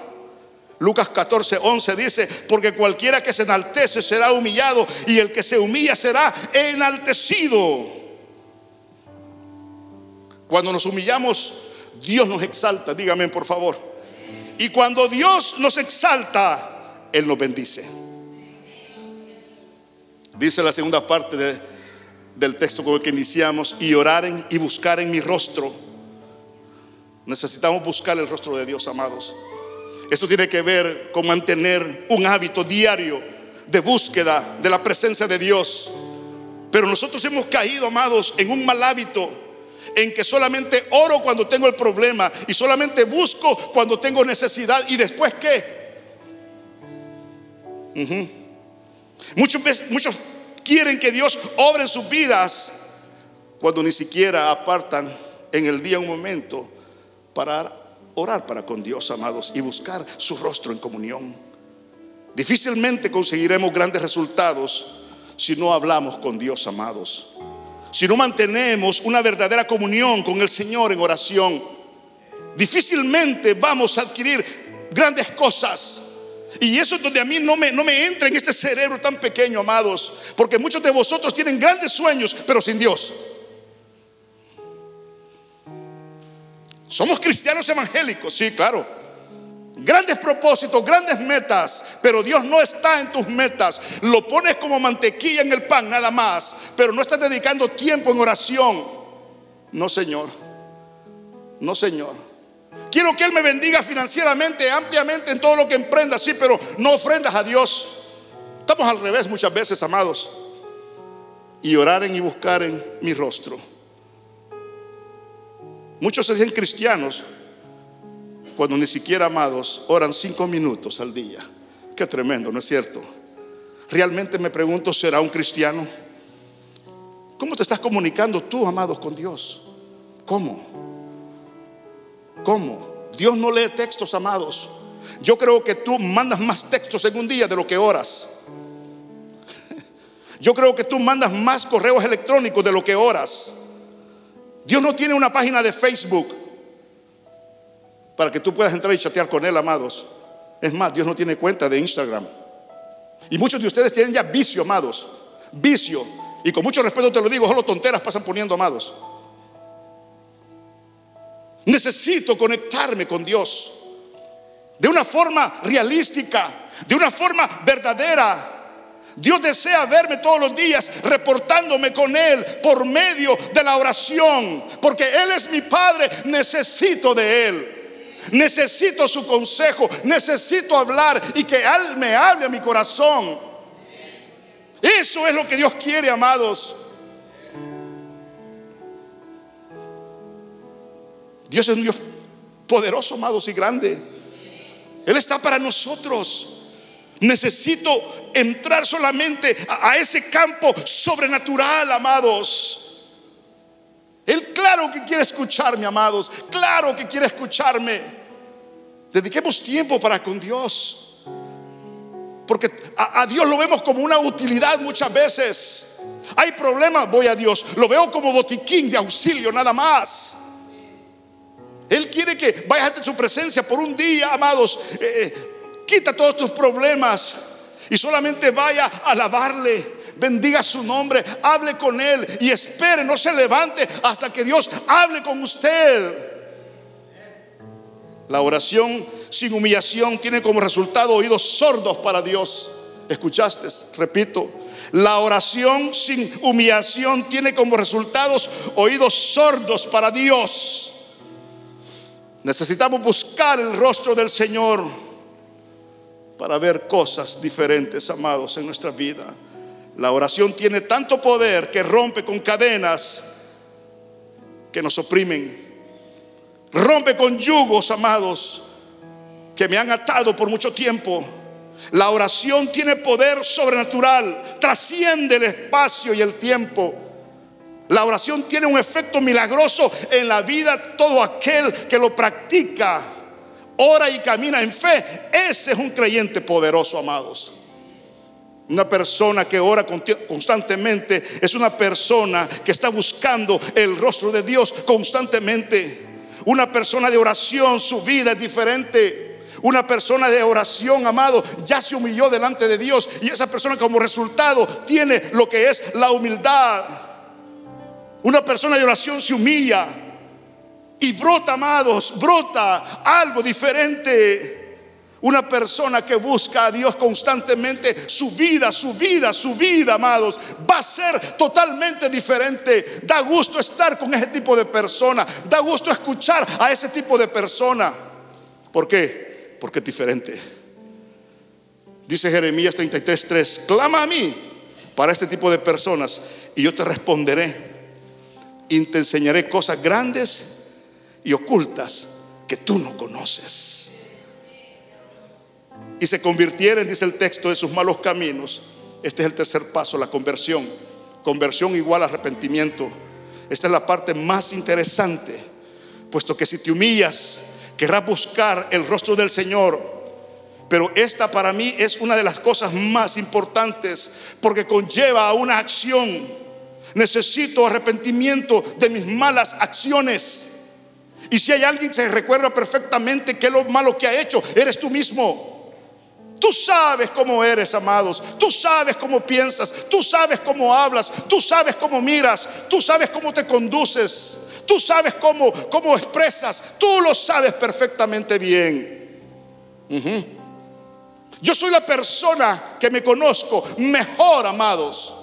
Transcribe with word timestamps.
Lucas 0.80 1.10
14, 1.10 1.60
11 1.62 1.96
dice, 1.96 2.28
porque 2.50 2.74
cualquiera 2.74 3.22
que 3.22 3.32
se 3.32 3.44
enaltece 3.44 4.02
será 4.02 4.32
humillado 4.32 4.88
y 5.06 5.20
el 5.20 5.32
que 5.32 5.44
se 5.44 5.60
humilla 5.60 5.96
será 5.96 6.34
enaltecido. 6.52 8.02
Cuando 10.48 10.74
nos 10.74 10.86
humillamos, 10.88 11.54
Dios 12.02 12.28
nos 12.28 12.42
exalta, 12.42 12.96
dígame 12.96 13.28
por 13.28 13.46
favor. 13.46 13.91
Y 14.58 14.70
cuando 14.70 15.08
Dios 15.08 15.56
nos 15.60 15.78
exalta, 15.78 17.08
Él 17.12 17.28
nos 17.28 17.38
bendice. 17.38 17.88
Dice 20.38 20.64
la 20.64 20.72
segunda 20.72 21.06
parte 21.06 21.60
del 22.36 22.56
texto 22.56 22.84
con 22.84 22.96
el 22.96 23.02
que 23.02 23.10
iniciamos, 23.10 23.76
y 23.80 23.94
oraren 23.94 24.46
y 24.50 24.58
buscar 24.58 25.00
en 25.00 25.12
mi 25.12 25.20
rostro 25.20 25.92
Necesitamos 27.26 27.84
buscar 27.84 28.18
el 28.18 28.28
rostro 28.28 28.58
de 28.58 28.66
Dios, 28.66 28.88
amados. 28.88 29.36
Esto 30.10 30.28
tiene 30.28 30.50
que 30.50 30.62
ver 30.62 31.12
con 31.12 31.26
mantener 31.28 32.06
un 32.10 32.26
hábito 32.26 32.64
diario 32.64 33.22
de 33.68 33.80
búsqueda 33.80 34.58
de 34.62 34.70
la 34.70 34.84
presencia 34.84 35.28
de 35.28 35.38
Dios. 35.38 35.90
Pero 36.72 36.88
nosotros 36.88 37.24
hemos 37.26 37.46
caído, 37.46 37.88
amados, 37.88 38.34
en 38.38 38.50
un 38.50 38.66
mal 38.66 38.82
hábito 38.82 39.30
en 39.96 40.14
que 40.14 40.24
solamente 40.24 40.86
oro 40.92 41.22
cuando 41.22 41.48
tengo 41.48 41.68
el 41.68 41.76
problema 41.76 42.32
y 42.48 42.54
solamente 42.54 43.04
busco 43.04 43.56
cuando 43.72 44.00
tengo 44.00 44.24
necesidad 44.24 44.88
y 44.90 44.98
después 44.98 45.34
qué. 45.36 45.82
muchos, 49.36 50.16
quieren 50.64 51.00
que 51.00 51.12
Dios 51.12 51.38
obre 51.58 51.84
en 51.84 51.90
sus 51.90 52.08
vidas 52.10 52.72
cuando 53.60 53.84
ni 53.84 53.92
siquiera 53.92 54.52
apartan 54.52 55.12
en 55.52 55.66
el 55.66 55.84
día 55.84 56.00
un 56.00 56.08
momento 56.08 56.68
para 57.34 57.72
orar 58.16 58.46
para 58.46 58.66
con 58.66 58.84
Dios, 58.84 59.12
amados, 59.12 59.52
y 59.56 59.62
buscar 59.62 60.06
su 60.18 60.38
rostro 60.38 60.72
en 60.72 60.78
comunión. 60.78 61.36
Difícilmente 62.36 63.12
conseguiremos 63.12 63.74
grandes 63.74 64.02
resultados 64.02 65.02
si 65.38 65.56
no 65.56 65.74
hablamos 65.74 66.18
con 66.18 66.38
Dios, 66.38 66.66
amados. 66.68 67.34
Si 67.92 68.08
no 68.08 68.16
mantenemos 68.16 69.02
una 69.02 69.22
verdadera 69.22 69.68
comunión 69.68 70.24
con 70.24 70.42
el 70.42 70.50
Señor 70.50 70.94
en 70.94 71.00
oración, 71.00 71.62
difícilmente 72.56 73.54
vamos 73.54 73.98
a 73.98 74.02
adquirir 74.02 74.44
grandes 74.92 75.28
cosas. 75.32 76.02
Y 76.60 76.78
eso 76.78 76.96
es 76.96 77.02
donde 77.02 77.20
a 77.20 77.26
mí 77.26 77.40
no 77.40 77.56
me, 77.56 77.72
no 77.72 77.84
me 77.84 78.06
entra 78.08 78.28
en 78.28 78.36
este 78.36 78.54
cerebro 78.54 79.00
tan 79.00 79.20
pequeño, 79.20 79.60
amados. 79.60 80.14
Porque 80.36 80.58
muchos 80.58 80.82
de 80.82 80.92
vosotros 80.92 81.34
tienen 81.34 81.60
grandes 81.60 81.92
sueños, 81.92 82.36
pero 82.46 82.62
sin 82.62 82.80
Dios. 82.80 83.14
Somos 86.88 87.20
cristianos 87.20 87.68
evangélicos, 87.70 88.34
sí, 88.34 88.52
claro. 88.52 89.01
Grandes 89.84 90.20
propósitos, 90.20 90.86
grandes 90.86 91.20
metas, 91.20 91.84
pero 92.04 92.22
Dios 92.22 92.44
no 92.44 92.62
está 92.62 93.02
en 93.02 93.12
tus 93.12 93.28
metas. 93.28 93.82
Lo 94.02 94.28
pones 94.28 94.58
como 94.58 94.80
mantequilla 94.80 95.42
en 95.42 95.52
el 95.52 95.64
pan, 95.64 95.90
nada 95.90 96.12
más, 96.12 96.56
pero 96.78 96.94
no 96.94 97.02
estás 97.02 97.20
dedicando 97.20 97.68
tiempo 97.68 98.12
en 98.12 98.20
oración. 98.20 98.84
No, 99.72 99.90
Señor. 99.90 100.30
No, 101.60 101.74
Señor. 101.74 102.14
Quiero 102.92 103.16
que 103.16 103.24
Él 103.24 103.34
me 103.34 103.42
bendiga 103.42 103.82
financieramente, 103.82 104.70
ampliamente 104.70 105.32
en 105.32 105.42
todo 105.42 105.56
lo 105.56 105.68
que 105.68 105.76
emprenda, 105.76 106.20
sí, 106.20 106.36
pero 106.36 106.60
no 106.78 106.94
ofrendas 106.94 107.34
a 107.34 107.44
Dios. 107.44 107.88
Estamos 108.60 108.88
al 108.88 109.00
revés 109.00 109.28
muchas 109.28 109.52
veces, 109.52 109.82
amados. 109.82 110.30
Y 111.64 111.76
orar 111.76 112.04
en 112.04 112.16
y 112.16 112.20
buscar 112.20 112.62
en 112.62 112.84
mi 113.02 113.14
rostro. 113.16 113.58
Muchos 116.00 116.26
se 116.26 116.34
dicen 116.34 116.52
cristianos, 116.52 117.24
cuando 118.58 118.78
ni 118.78 118.88
siquiera, 118.88 119.28
amados, 119.28 119.84
oran 119.88 120.14
cinco 120.14 120.48
minutos 120.48 121.00
al 121.00 121.14
día. 121.14 121.40
Qué 121.96 122.06
tremendo, 122.08 122.52
¿no 122.52 122.60
es 122.60 122.66
cierto? 122.66 123.02
Realmente 123.90 124.40
me 124.40 124.50
pregunto, 124.50 124.94
¿será 124.94 125.20
un 125.20 125.30
cristiano? 125.30 125.86
¿Cómo 127.38 127.56
te 127.56 127.64
estás 127.64 127.80
comunicando 127.80 128.42
tú, 128.42 128.66
amados, 128.66 129.00
con 129.00 129.16
Dios? 129.16 129.64
¿Cómo? 130.26 130.64
¿Cómo? 132.44 133.08
Dios 133.18 133.36
no 133.36 133.52
lee 133.52 133.70
textos, 133.76 134.14
amados. 134.14 134.70
Yo 135.22 135.38
creo 135.38 135.64
que 135.64 135.76
tú 135.76 136.00
mandas 136.00 136.40
más 136.40 136.70
textos 136.70 137.04
en 137.06 137.18
un 137.18 137.28
día 137.28 137.48
de 137.48 137.56
lo 137.56 137.66
que 137.66 137.78
oras. 137.78 138.30
Yo 140.40 140.54
creo 140.54 140.74
que 140.74 140.84
tú 140.84 141.00
mandas 141.00 141.32
más 141.32 141.66
correos 141.66 142.04
electrónicos 142.04 142.64
de 142.64 142.72
lo 142.72 142.84
que 142.84 142.96
oras. 142.96 143.52
Dios 144.66 144.82
no 144.82 144.96
tiene 144.96 145.14
una 145.14 145.34
página 145.34 145.62
de 145.64 145.74
Facebook 145.74 146.41
para 148.16 148.32
que 148.32 148.40
tú 148.40 148.54
puedas 148.54 148.74
entrar 148.74 148.94
y 148.94 148.98
chatear 148.98 149.28
con 149.28 149.44
Él, 149.46 149.56
amados. 149.58 150.06
Es 150.62 150.74
más, 150.74 150.94
Dios 150.94 151.08
no 151.08 151.16
tiene 151.16 151.36
cuenta 151.36 151.68
de 151.68 151.80
Instagram. 151.80 152.26
Y 153.30 153.38
muchos 153.38 153.62
de 153.62 153.68
ustedes 153.68 153.92
tienen 153.92 154.14
ya 154.14 154.24
vicio, 154.24 154.62
amados. 154.62 155.08
Vicio. 155.52 156.06
Y 156.44 156.52
con 156.52 156.64
mucho 156.64 156.82
respeto 156.82 157.12
te 157.12 157.22
lo 157.22 157.30
digo, 157.30 157.48
solo 157.48 157.64
tonteras 157.64 158.02
pasan 158.02 158.24
poniendo, 158.24 158.56
amados. 158.56 158.94
Necesito 161.66 162.38
conectarme 162.38 163.08
con 163.08 163.24
Dios 163.24 163.74
de 164.80 164.88
una 164.88 165.06
forma 165.06 165.62
realística, 165.64 166.52
de 166.88 166.96
una 166.96 167.12
forma 167.12 167.62
verdadera. 167.64 168.58
Dios 169.16 169.42
desea 169.42 169.86
verme 169.86 170.18
todos 170.18 170.40
los 170.40 170.56
días 170.56 170.90
reportándome 171.04 171.94
con 171.94 172.16
Él 172.16 172.44
por 172.64 172.86
medio 172.86 173.38
de 173.54 173.64
la 173.64 173.78
oración, 173.78 174.64
porque 174.82 175.04
Él 175.04 175.32
es 175.32 175.52
mi 175.52 175.62
Padre, 175.62 176.10
necesito 176.26 177.14
de 177.14 177.48
Él. 177.48 177.81
Necesito 178.32 179.08
su 179.08 179.26
consejo, 179.26 179.90
necesito 180.04 180.78
hablar 180.78 181.22
y 181.36 181.44
que 181.44 181.58
Él 181.58 181.98
me 181.98 182.16
hable 182.16 182.46
a 182.46 182.50
mi 182.50 182.60
corazón. 182.60 183.40
Eso 184.82 185.28
es 185.28 185.34
lo 185.34 185.48
que 185.48 185.58
Dios 185.58 185.74
quiere, 185.76 186.10
amados. 186.10 186.76
Dios 191.50 191.68
es 191.68 191.76
un 191.76 191.84
Dios 191.84 191.96
poderoso, 192.66 193.16
amados, 193.16 193.48
y 193.50 193.54
grande. 193.54 194.02
Él 195.06 195.18
está 195.18 195.40
para 195.40 195.60
nosotros. 195.60 196.60
Necesito 197.20 198.32
entrar 198.34 198.86
solamente 198.86 199.56
a, 199.68 199.98
ese 199.98 200.30
campo 200.30 200.74
sobrenatural, 200.86 201.92
amados. 201.92 202.91
Él 204.26 204.54
claro 204.54 204.92
que 204.92 205.04
quiere 205.04 205.24
escucharme, 205.24 205.86
amados. 205.86 206.32
Claro 206.50 206.96
que 206.96 207.08
quiere 207.08 207.26
escucharme. 207.26 208.02
Dediquemos 209.12 209.62
tiempo 209.64 210.00
para 210.00 210.22
con 210.22 210.40
Dios. 210.40 211.24
Porque 212.48 212.70
a, 212.98 213.26
Dios 213.26 213.48
lo 213.48 213.58
vemos 213.58 213.82
como 213.82 214.04
una 214.04 214.20
utilidad 214.20 214.80
muchas 214.80 215.12
veces. 215.12 216.00
Hay 216.36 216.52
problemas, 216.54 217.10
voy 217.10 217.28
a 217.28 217.36
Dios. 217.36 217.66
Lo 217.76 217.88
veo 217.88 218.12
como 218.12 218.32
botiquín 218.32 218.90
de 218.90 218.98
auxilio 218.98 219.52
nada 219.52 219.74
más. 219.74 220.38
Él 221.90 222.10
quiere 222.10 222.38
que 222.38 222.66
vayas 222.68 222.88
ante 222.88 223.04
su 223.04 223.16
presencia 223.16 223.64
por 223.64 223.80
un 223.80 223.96
día, 223.96 224.34
amados. 224.34 224.80
Eh, 224.94 224.98
eh, 225.02 225.84
quita 225.86 226.14
todos 226.14 226.38
tus 226.38 226.52
problemas 226.52 227.51
y 227.92 227.98
solamente 227.98 228.50
vaya 228.52 228.86
a 228.86 229.12
alabarle 229.12 230.02
bendiga 230.16 230.62
su 230.62 230.84
nombre, 230.84 231.26
hable 231.42 231.76
con 231.78 232.00
Él 232.00 232.38
y 232.40 232.52
espere, 232.52 233.04
no 233.04 233.18
se 233.18 233.34
levante 233.34 233.88
hasta 234.04 234.32
que 234.32 234.44
Dios 234.44 234.70
hable 234.88 235.24
con 235.24 235.42
usted. 235.42 236.32
La 238.30 238.42
oración 238.42 239.06
sin 239.30 239.52
humillación 239.52 240.20
tiene 240.20 240.42
como 240.42 240.62
resultado 240.62 241.14
oídos 241.14 241.42
sordos 241.42 241.98
para 241.98 242.22
Dios. 242.22 242.70
¿Escuchaste? 243.10 243.68
Repito, 243.98 244.48
la 244.92 245.18
oración 245.20 245.94
sin 245.94 246.32
humillación 246.44 247.28
tiene 247.30 247.54
como 247.56 247.76
resultados 247.76 248.50
oídos 248.76 249.14
sordos 249.14 249.88
para 249.88 250.12
Dios. 250.12 250.94
Necesitamos 252.44 253.02
buscar 253.02 253.60
el 253.60 253.76
rostro 253.76 254.16
del 254.16 254.30
Señor 254.30 255.11
para 256.42 256.58
ver 256.58 256.88
cosas 256.88 257.40
diferentes, 257.40 258.10
amados, 258.10 258.58
en 258.58 258.66
nuestra 258.66 258.90
vida. 258.90 259.28
La 259.98 260.12
oración 260.12 260.54
tiene 260.54 260.82
tanto 260.82 261.22
poder 261.22 261.70
que 261.70 261.84
rompe 261.84 262.26
con 262.26 262.40
cadenas 262.40 263.36
que 264.72 264.82
nos 264.82 264.98
oprimen. 264.98 265.72
Rompe 266.72 267.16
con 267.16 267.38
yugos, 267.38 267.92
amados, 267.92 268.64
que 269.56 269.70
me 269.70 269.78
han 269.78 269.92
atado 269.92 270.36
por 270.36 270.50
mucho 270.50 270.74
tiempo. 270.74 271.24
La 271.92 272.10
oración 272.10 272.72
tiene 272.72 272.96
poder 272.96 273.44
sobrenatural, 273.44 274.58
trasciende 274.60 275.36
el 275.36 275.44
espacio 275.44 276.12
y 276.12 276.24
el 276.24 276.40
tiempo. 276.40 276.92
La 277.90 278.04
oración 278.04 278.50
tiene 278.50 278.66
un 278.66 278.80
efecto 278.80 279.22
milagroso 279.22 279.92
en 280.10 280.28
la 280.28 280.42
vida 280.42 280.98
todo 280.98 281.22
aquel 281.22 281.72
que 281.88 282.00
lo 282.00 282.16
practica, 282.16 283.21
ora 283.82 284.10
y 284.10 284.20
camina 284.20 284.62
en 284.62 284.72
fe. 284.72 285.04
Ese 285.32 285.72
es 285.72 285.78
un 285.78 285.90
creyente 285.90 286.42
poderoso, 286.42 286.98
amados. 286.98 287.54
Una 288.70 288.88
persona 288.88 289.46
que 289.46 289.60
ora 289.60 289.86
constantemente 289.86 291.22
es 291.42 291.56
una 291.56 291.76
persona 291.76 292.48
que 292.64 292.72
está 292.72 292.90
buscando 292.90 293.60
el 293.76 293.98
rostro 293.98 294.32
de 294.32 294.44
Dios 294.44 294.74
constantemente. 294.86 296.06
Una 296.46 296.72
persona 296.72 297.10
de 297.10 297.18
oración, 297.18 297.80
su 297.80 298.02
vida 298.02 298.32
es 298.32 298.40
diferente. 298.40 299.40
Una 299.64 299.86
persona 299.86 300.30
de 300.30 300.42
oración, 300.42 301.06
amado, 301.06 301.44
ya 301.64 301.82
se 301.82 301.96
humilló 301.96 302.30
delante 302.30 302.68
de 302.68 302.78
Dios 302.78 303.10
y 303.22 303.30
esa 303.30 303.48
persona 303.48 303.78
como 303.78 304.00
resultado 304.00 304.66
tiene 304.86 305.22
lo 305.34 305.50
que 305.50 305.70
es 305.70 305.94
la 305.96 306.12
humildad. 306.12 306.84
Una 308.24 308.46
persona 308.46 308.78
de 308.78 308.84
oración 308.84 309.22
se 309.22 309.34
humilla 309.34 309.88
y 311.02 311.14
brota, 311.14 311.54
amados, 311.54 312.14
brota 312.18 313.02
algo 313.04 313.42
diferente. 313.42 314.60
Una 315.22 315.48
persona 315.48 316.04
que 316.04 316.16
busca 316.16 316.68
a 316.68 316.72
Dios 316.72 316.96
constantemente, 316.96 318.08
su 318.08 318.32
vida, 318.32 318.72
su 318.72 318.94
vida, 318.94 319.34
su 319.34 319.56
vida, 319.56 319.96
amados, 319.96 320.40
va 320.70 320.78
a 320.78 320.84
ser 320.84 321.38
totalmente 321.38 322.10
diferente. 322.10 323.02
Da 323.04 323.22
gusto 323.22 323.60
estar 323.60 323.98
con 323.98 324.14
ese 324.14 324.28
tipo 324.28 324.56
de 324.56 324.66
persona. 324.66 325.26
Da 325.48 325.60
gusto 325.60 325.92
escuchar 325.92 326.48
a 326.60 326.72
ese 326.72 326.90
tipo 326.90 327.18
de 327.18 327.28
persona. 327.28 327.94
¿Por 328.72 328.88
qué? 328.88 329.58
Porque 329.60 329.80
es 329.80 329.86
diferente. 329.86 330.42
Dice 332.08 332.30
Jeremías 332.30 332.76
33:3, 332.76 333.66
clama 333.66 334.04
a 334.04 334.08
mí 334.08 334.36
para 334.96 335.12
este 335.12 335.26
tipo 335.26 335.50
de 335.50 335.58
personas 335.58 336.22
y 336.56 336.64
yo 336.64 336.74
te 336.76 336.84
responderé 336.84 337.56
y 338.70 338.86
te 338.86 339.00
enseñaré 339.00 339.50
cosas 339.50 339.82
grandes 339.82 340.61
y 341.24 341.34
ocultas 341.34 342.08
que 342.48 342.58
tú 342.58 342.78
no 342.78 342.96
conoces 342.98 343.92
y 346.02 346.08
se 346.08 346.20
convirtieren, 346.20 346.88
dice 346.88 347.06
el 347.06 347.14
texto, 347.14 347.52
de 347.52 347.56
sus 347.56 347.72
malos 347.72 348.00
caminos. 348.00 348.64
Este 349.04 349.22
es 349.22 349.28
el 349.28 349.36
tercer 349.36 349.72
paso, 349.72 350.00
la 350.00 350.08
conversión. 350.08 350.68
Conversión 351.24 351.76
igual 351.76 352.02
a 352.02 352.06
arrepentimiento. 352.06 352.90
Esta 353.52 353.68
es 353.68 353.72
la 353.72 353.86
parte 353.86 354.16
más 354.16 354.52
interesante, 354.52 355.40
puesto 356.10 356.36
que 356.36 356.48
si 356.48 356.58
te 356.58 356.72
humillas, 356.72 357.42
querrás 357.78 358.04
buscar 358.04 358.68
el 358.72 358.88
rostro 358.88 359.16
del 359.16 359.30
Señor 359.30 360.02
Pero 360.70 360.90
esta 360.96 361.30
para 361.30 361.52
mí 361.54 361.76
es 361.78 361.98
una 361.98 362.16
de 362.16 362.24
las 362.24 362.40
cosas 362.40 362.74
más 362.74 363.18
importantes 363.18 364.10
porque 364.40 364.66
conlleva 364.66 365.28
a 365.28 365.34
una 365.34 365.60
acción. 365.60 366.28
Necesito 366.96 367.68
arrepentimiento 367.68 368.64
de 368.80 368.90
mis 368.90 369.06
malas 369.06 369.54
acciones. 369.60 370.51
Y 371.32 371.40
si 371.40 371.54
hay 371.54 371.64
alguien 371.64 371.88
que 371.90 371.96
se 371.96 372.10
recuerda 372.10 372.54
perfectamente 372.54 373.40
que 373.40 373.50
lo 373.50 373.64
malo 373.64 373.98
que 373.98 374.06
ha 374.06 374.20
hecho, 374.20 374.44
eres 374.54 374.78
tú 374.78 374.90
mismo. 374.90 375.72
Tú 376.38 376.52
sabes 376.52 377.10
cómo 377.12 377.42
eres, 377.42 377.74
amados. 377.74 378.22
Tú 378.38 378.52
sabes 378.52 378.98
cómo 378.98 379.22
piensas. 379.22 379.74
Tú 379.90 380.04
sabes 380.04 380.42
cómo 380.42 380.76
hablas. 380.76 381.10
Tú 381.30 381.40
sabes 381.40 381.78
cómo 381.78 382.02
miras. 382.02 382.50
Tú 382.70 382.82
sabes 382.82 383.08
cómo 383.08 383.34
te 383.34 383.48
conduces. 383.48 384.40
Tú 384.68 384.78
sabes 384.78 385.14
cómo, 385.14 385.54
cómo 385.70 385.96
expresas. 385.96 386.62
Tú 386.78 387.00
lo 387.00 387.16
sabes 387.16 387.54
perfectamente 387.54 388.38
bien. 388.38 389.22
Yo 391.42 391.56
soy 391.56 391.72
la 391.72 391.86
persona 391.86 392.76
que 392.78 392.90
me 392.90 393.02
conozco 393.02 393.64
mejor, 393.78 394.48
amados. 394.48 395.14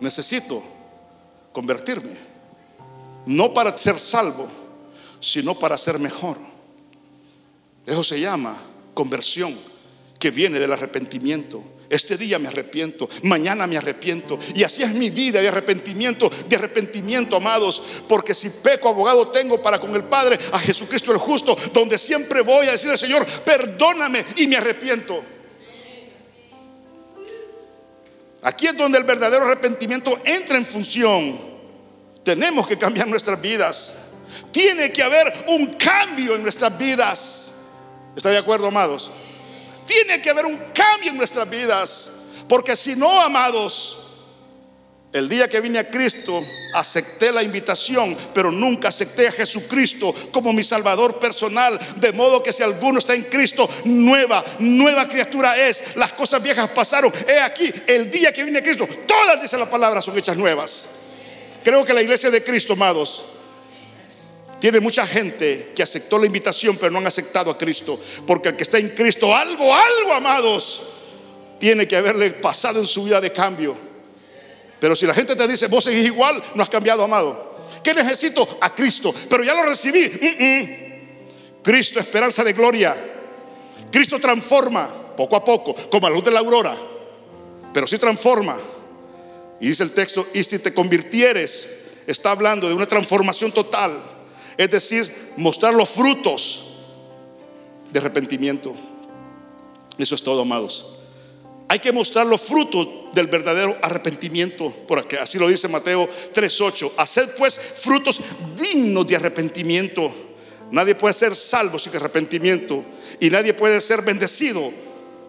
Necesito 0.00 0.62
convertirme 1.52 2.31
no 3.26 3.52
para 3.54 3.76
ser 3.76 3.98
salvo, 3.98 4.48
sino 5.20 5.58
para 5.58 5.78
ser 5.78 5.98
mejor. 5.98 6.36
Eso 7.86 8.04
se 8.04 8.20
llama 8.20 8.56
conversión, 8.94 9.56
que 10.18 10.30
viene 10.30 10.58
del 10.58 10.72
arrepentimiento. 10.72 11.62
Este 11.88 12.16
día 12.16 12.38
me 12.38 12.48
arrepiento, 12.48 13.08
mañana 13.24 13.66
me 13.66 13.76
arrepiento. 13.76 14.38
Y 14.54 14.62
así 14.62 14.82
es 14.82 14.94
mi 14.94 15.10
vida 15.10 15.40
de 15.40 15.48
arrepentimiento, 15.48 16.30
de 16.48 16.56
arrepentimiento, 16.56 17.36
amados. 17.36 17.82
Porque 18.08 18.34
si 18.34 18.48
peco, 18.48 18.88
abogado 18.88 19.28
tengo 19.28 19.60
para 19.60 19.78
con 19.78 19.94
el 19.94 20.04
Padre, 20.04 20.38
a 20.52 20.58
Jesucristo 20.58 21.12
el 21.12 21.18
justo, 21.18 21.56
donde 21.74 21.98
siempre 21.98 22.40
voy 22.40 22.68
a 22.68 22.72
decirle, 22.72 22.96
Señor, 22.96 23.26
perdóname 23.44 24.24
y 24.36 24.46
me 24.46 24.56
arrepiento. 24.56 25.22
Aquí 28.42 28.68
es 28.68 28.76
donde 28.76 28.98
el 28.98 29.04
verdadero 29.04 29.44
arrepentimiento 29.44 30.18
entra 30.24 30.56
en 30.56 30.66
función. 30.66 31.51
Tenemos 32.24 32.66
que 32.66 32.78
cambiar 32.78 33.08
nuestras 33.08 33.40
vidas. 33.40 33.94
Tiene 34.50 34.92
que 34.92 35.02
haber 35.02 35.44
un 35.48 35.66
cambio 35.74 36.34
en 36.34 36.42
nuestras 36.42 36.76
vidas. 36.76 37.52
¿Está 38.16 38.30
de 38.30 38.38
acuerdo, 38.38 38.66
amados? 38.66 39.10
Tiene 39.86 40.22
que 40.22 40.30
haber 40.30 40.46
un 40.46 40.58
cambio 40.72 41.10
en 41.10 41.16
nuestras 41.16 41.48
vidas. 41.48 42.10
Porque 42.48 42.76
si 42.76 42.94
no, 42.94 43.20
amados, 43.20 44.02
el 45.12 45.28
día 45.28 45.48
que 45.48 45.60
vine 45.60 45.78
a 45.78 45.88
Cristo, 45.88 46.44
acepté 46.74 47.32
la 47.32 47.42
invitación, 47.42 48.16
pero 48.32 48.50
nunca 48.50 48.88
acepté 48.88 49.28
a 49.28 49.32
Jesucristo 49.32 50.14
como 50.30 50.52
mi 50.52 50.62
Salvador 50.62 51.18
personal. 51.18 51.78
De 51.96 52.12
modo 52.12 52.42
que 52.42 52.52
si 52.52 52.62
alguno 52.62 52.98
está 52.98 53.14
en 53.14 53.24
Cristo, 53.24 53.68
nueva, 53.84 54.44
nueva 54.60 55.08
criatura 55.08 55.56
es. 55.56 55.96
Las 55.96 56.12
cosas 56.12 56.42
viejas 56.42 56.68
pasaron. 56.70 57.12
He 57.26 57.40
aquí, 57.40 57.72
el 57.86 58.10
día 58.10 58.32
que 58.32 58.44
vine 58.44 58.60
a 58.60 58.62
Cristo, 58.62 58.88
todas, 59.06 59.42
dice 59.42 59.58
la 59.58 59.68
palabra, 59.68 60.00
son 60.00 60.16
hechas 60.16 60.36
nuevas. 60.36 61.01
Creo 61.62 61.84
que 61.84 61.92
la 61.92 62.02
iglesia 62.02 62.30
de 62.30 62.42
Cristo, 62.42 62.72
amados, 62.72 63.24
tiene 64.62 64.78
mucha 64.78 65.06
gente 65.06 65.72
que 65.74 65.82
aceptó 65.82 66.18
la 66.18 66.26
invitación, 66.26 66.76
pero 66.76 66.92
no 66.92 66.98
han 66.98 67.06
aceptado 67.06 67.50
a 67.50 67.58
Cristo. 67.58 68.00
Porque 68.26 68.50
el 68.50 68.56
que 68.56 68.62
está 68.62 68.78
en 68.78 68.90
Cristo, 68.90 69.34
algo, 69.34 69.74
algo, 69.74 70.12
amados, 70.12 70.82
tiene 71.58 71.88
que 71.88 71.96
haberle 71.96 72.30
pasado 72.30 72.78
en 72.78 72.86
su 72.86 73.04
vida 73.04 73.20
de 73.20 73.32
cambio. 73.32 73.76
Pero 74.78 74.94
si 74.96 75.06
la 75.06 75.14
gente 75.14 75.34
te 75.36 75.48
dice, 75.48 75.68
vos 75.68 75.84
seguís 75.84 76.06
igual, 76.06 76.42
no 76.54 76.62
has 76.62 76.68
cambiado, 76.68 77.04
amado. 77.04 77.56
¿Qué 77.82 77.94
necesito? 77.94 78.58
A 78.60 78.74
Cristo. 78.74 79.14
Pero 79.28 79.42
ya 79.42 79.54
lo 79.54 79.64
recibí. 79.64 80.10
Cristo, 81.62 82.00
esperanza 82.00 82.44
de 82.44 82.52
gloria. 82.52 82.96
Cristo 83.90 84.18
transforma 84.18 85.14
poco 85.16 85.36
a 85.36 85.44
poco, 85.44 85.74
como 85.90 86.06
a 86.06 86.10
la 86.10 86.16
luz 86.16 86.24
de 86.24 86.30
la 86.30 86.40
aurora. 86.40 86.76
Pero 87.72 87.86
sí 87.86 87.98
transforma. 87.98 88.56
Y 89.62 89.68
dice 89.68 89.84
el 89.84 89.92
texto, 89.92 90.26
y 90.34 90.42
si 90.42 90.58
te 90.58 90.74
convirtieres, 90.74 91.68
está 92.08 92.32
hablando 92.32 92.66
de 92.66 92.74
una 92.74 92.84
transformación 92.84 93.52
total. 93.52 93.96
Es 94.58 94.68
decir, 94.68 95.08
mostrar 95.36 95.72
los 95.72 95.88
frutos 95.88 96.78
de 97.92 98.00
arrepentimiento. 98.00 98.74
Eso 99.96 100.16
es 100.16 100.22
todo, 100.24 100.42
amados. 100.42 100.88
Hay 101.68 101.78
que 101.78 101.92
mostrar 101.92 102.26
los 102.26 102.40
frutos 102.40 102.88
del 103.14 103.28
verdadero 103.28 103.78
arrepentimiento, 103.82 104.74
porque 104.88 105.16
así 105.16 105.38
lo 105.38 105.48
dice 105.48 105.68
Mateo 105.68 106.08
3:8. 106.34 106.94
Haced 106.96 107.36
pues 107.38 107.56
frutos 107.56 108.20
dignos 108.58 109.06
de 109.06 109.14
arrepentimiento. 109.14 110.12
Nadie 110.72 110.96
puede 110.96 111.14
ser 111.14 111.36
salvo 111.36 111.78
sin 111.78 111.94
arrepentimiento 111.94 112.84
y 113.20 113.30
nadie 113.30 113.54
puede 113.54 113.80
ser 113.80 114.02
bendecido 114.02 114.72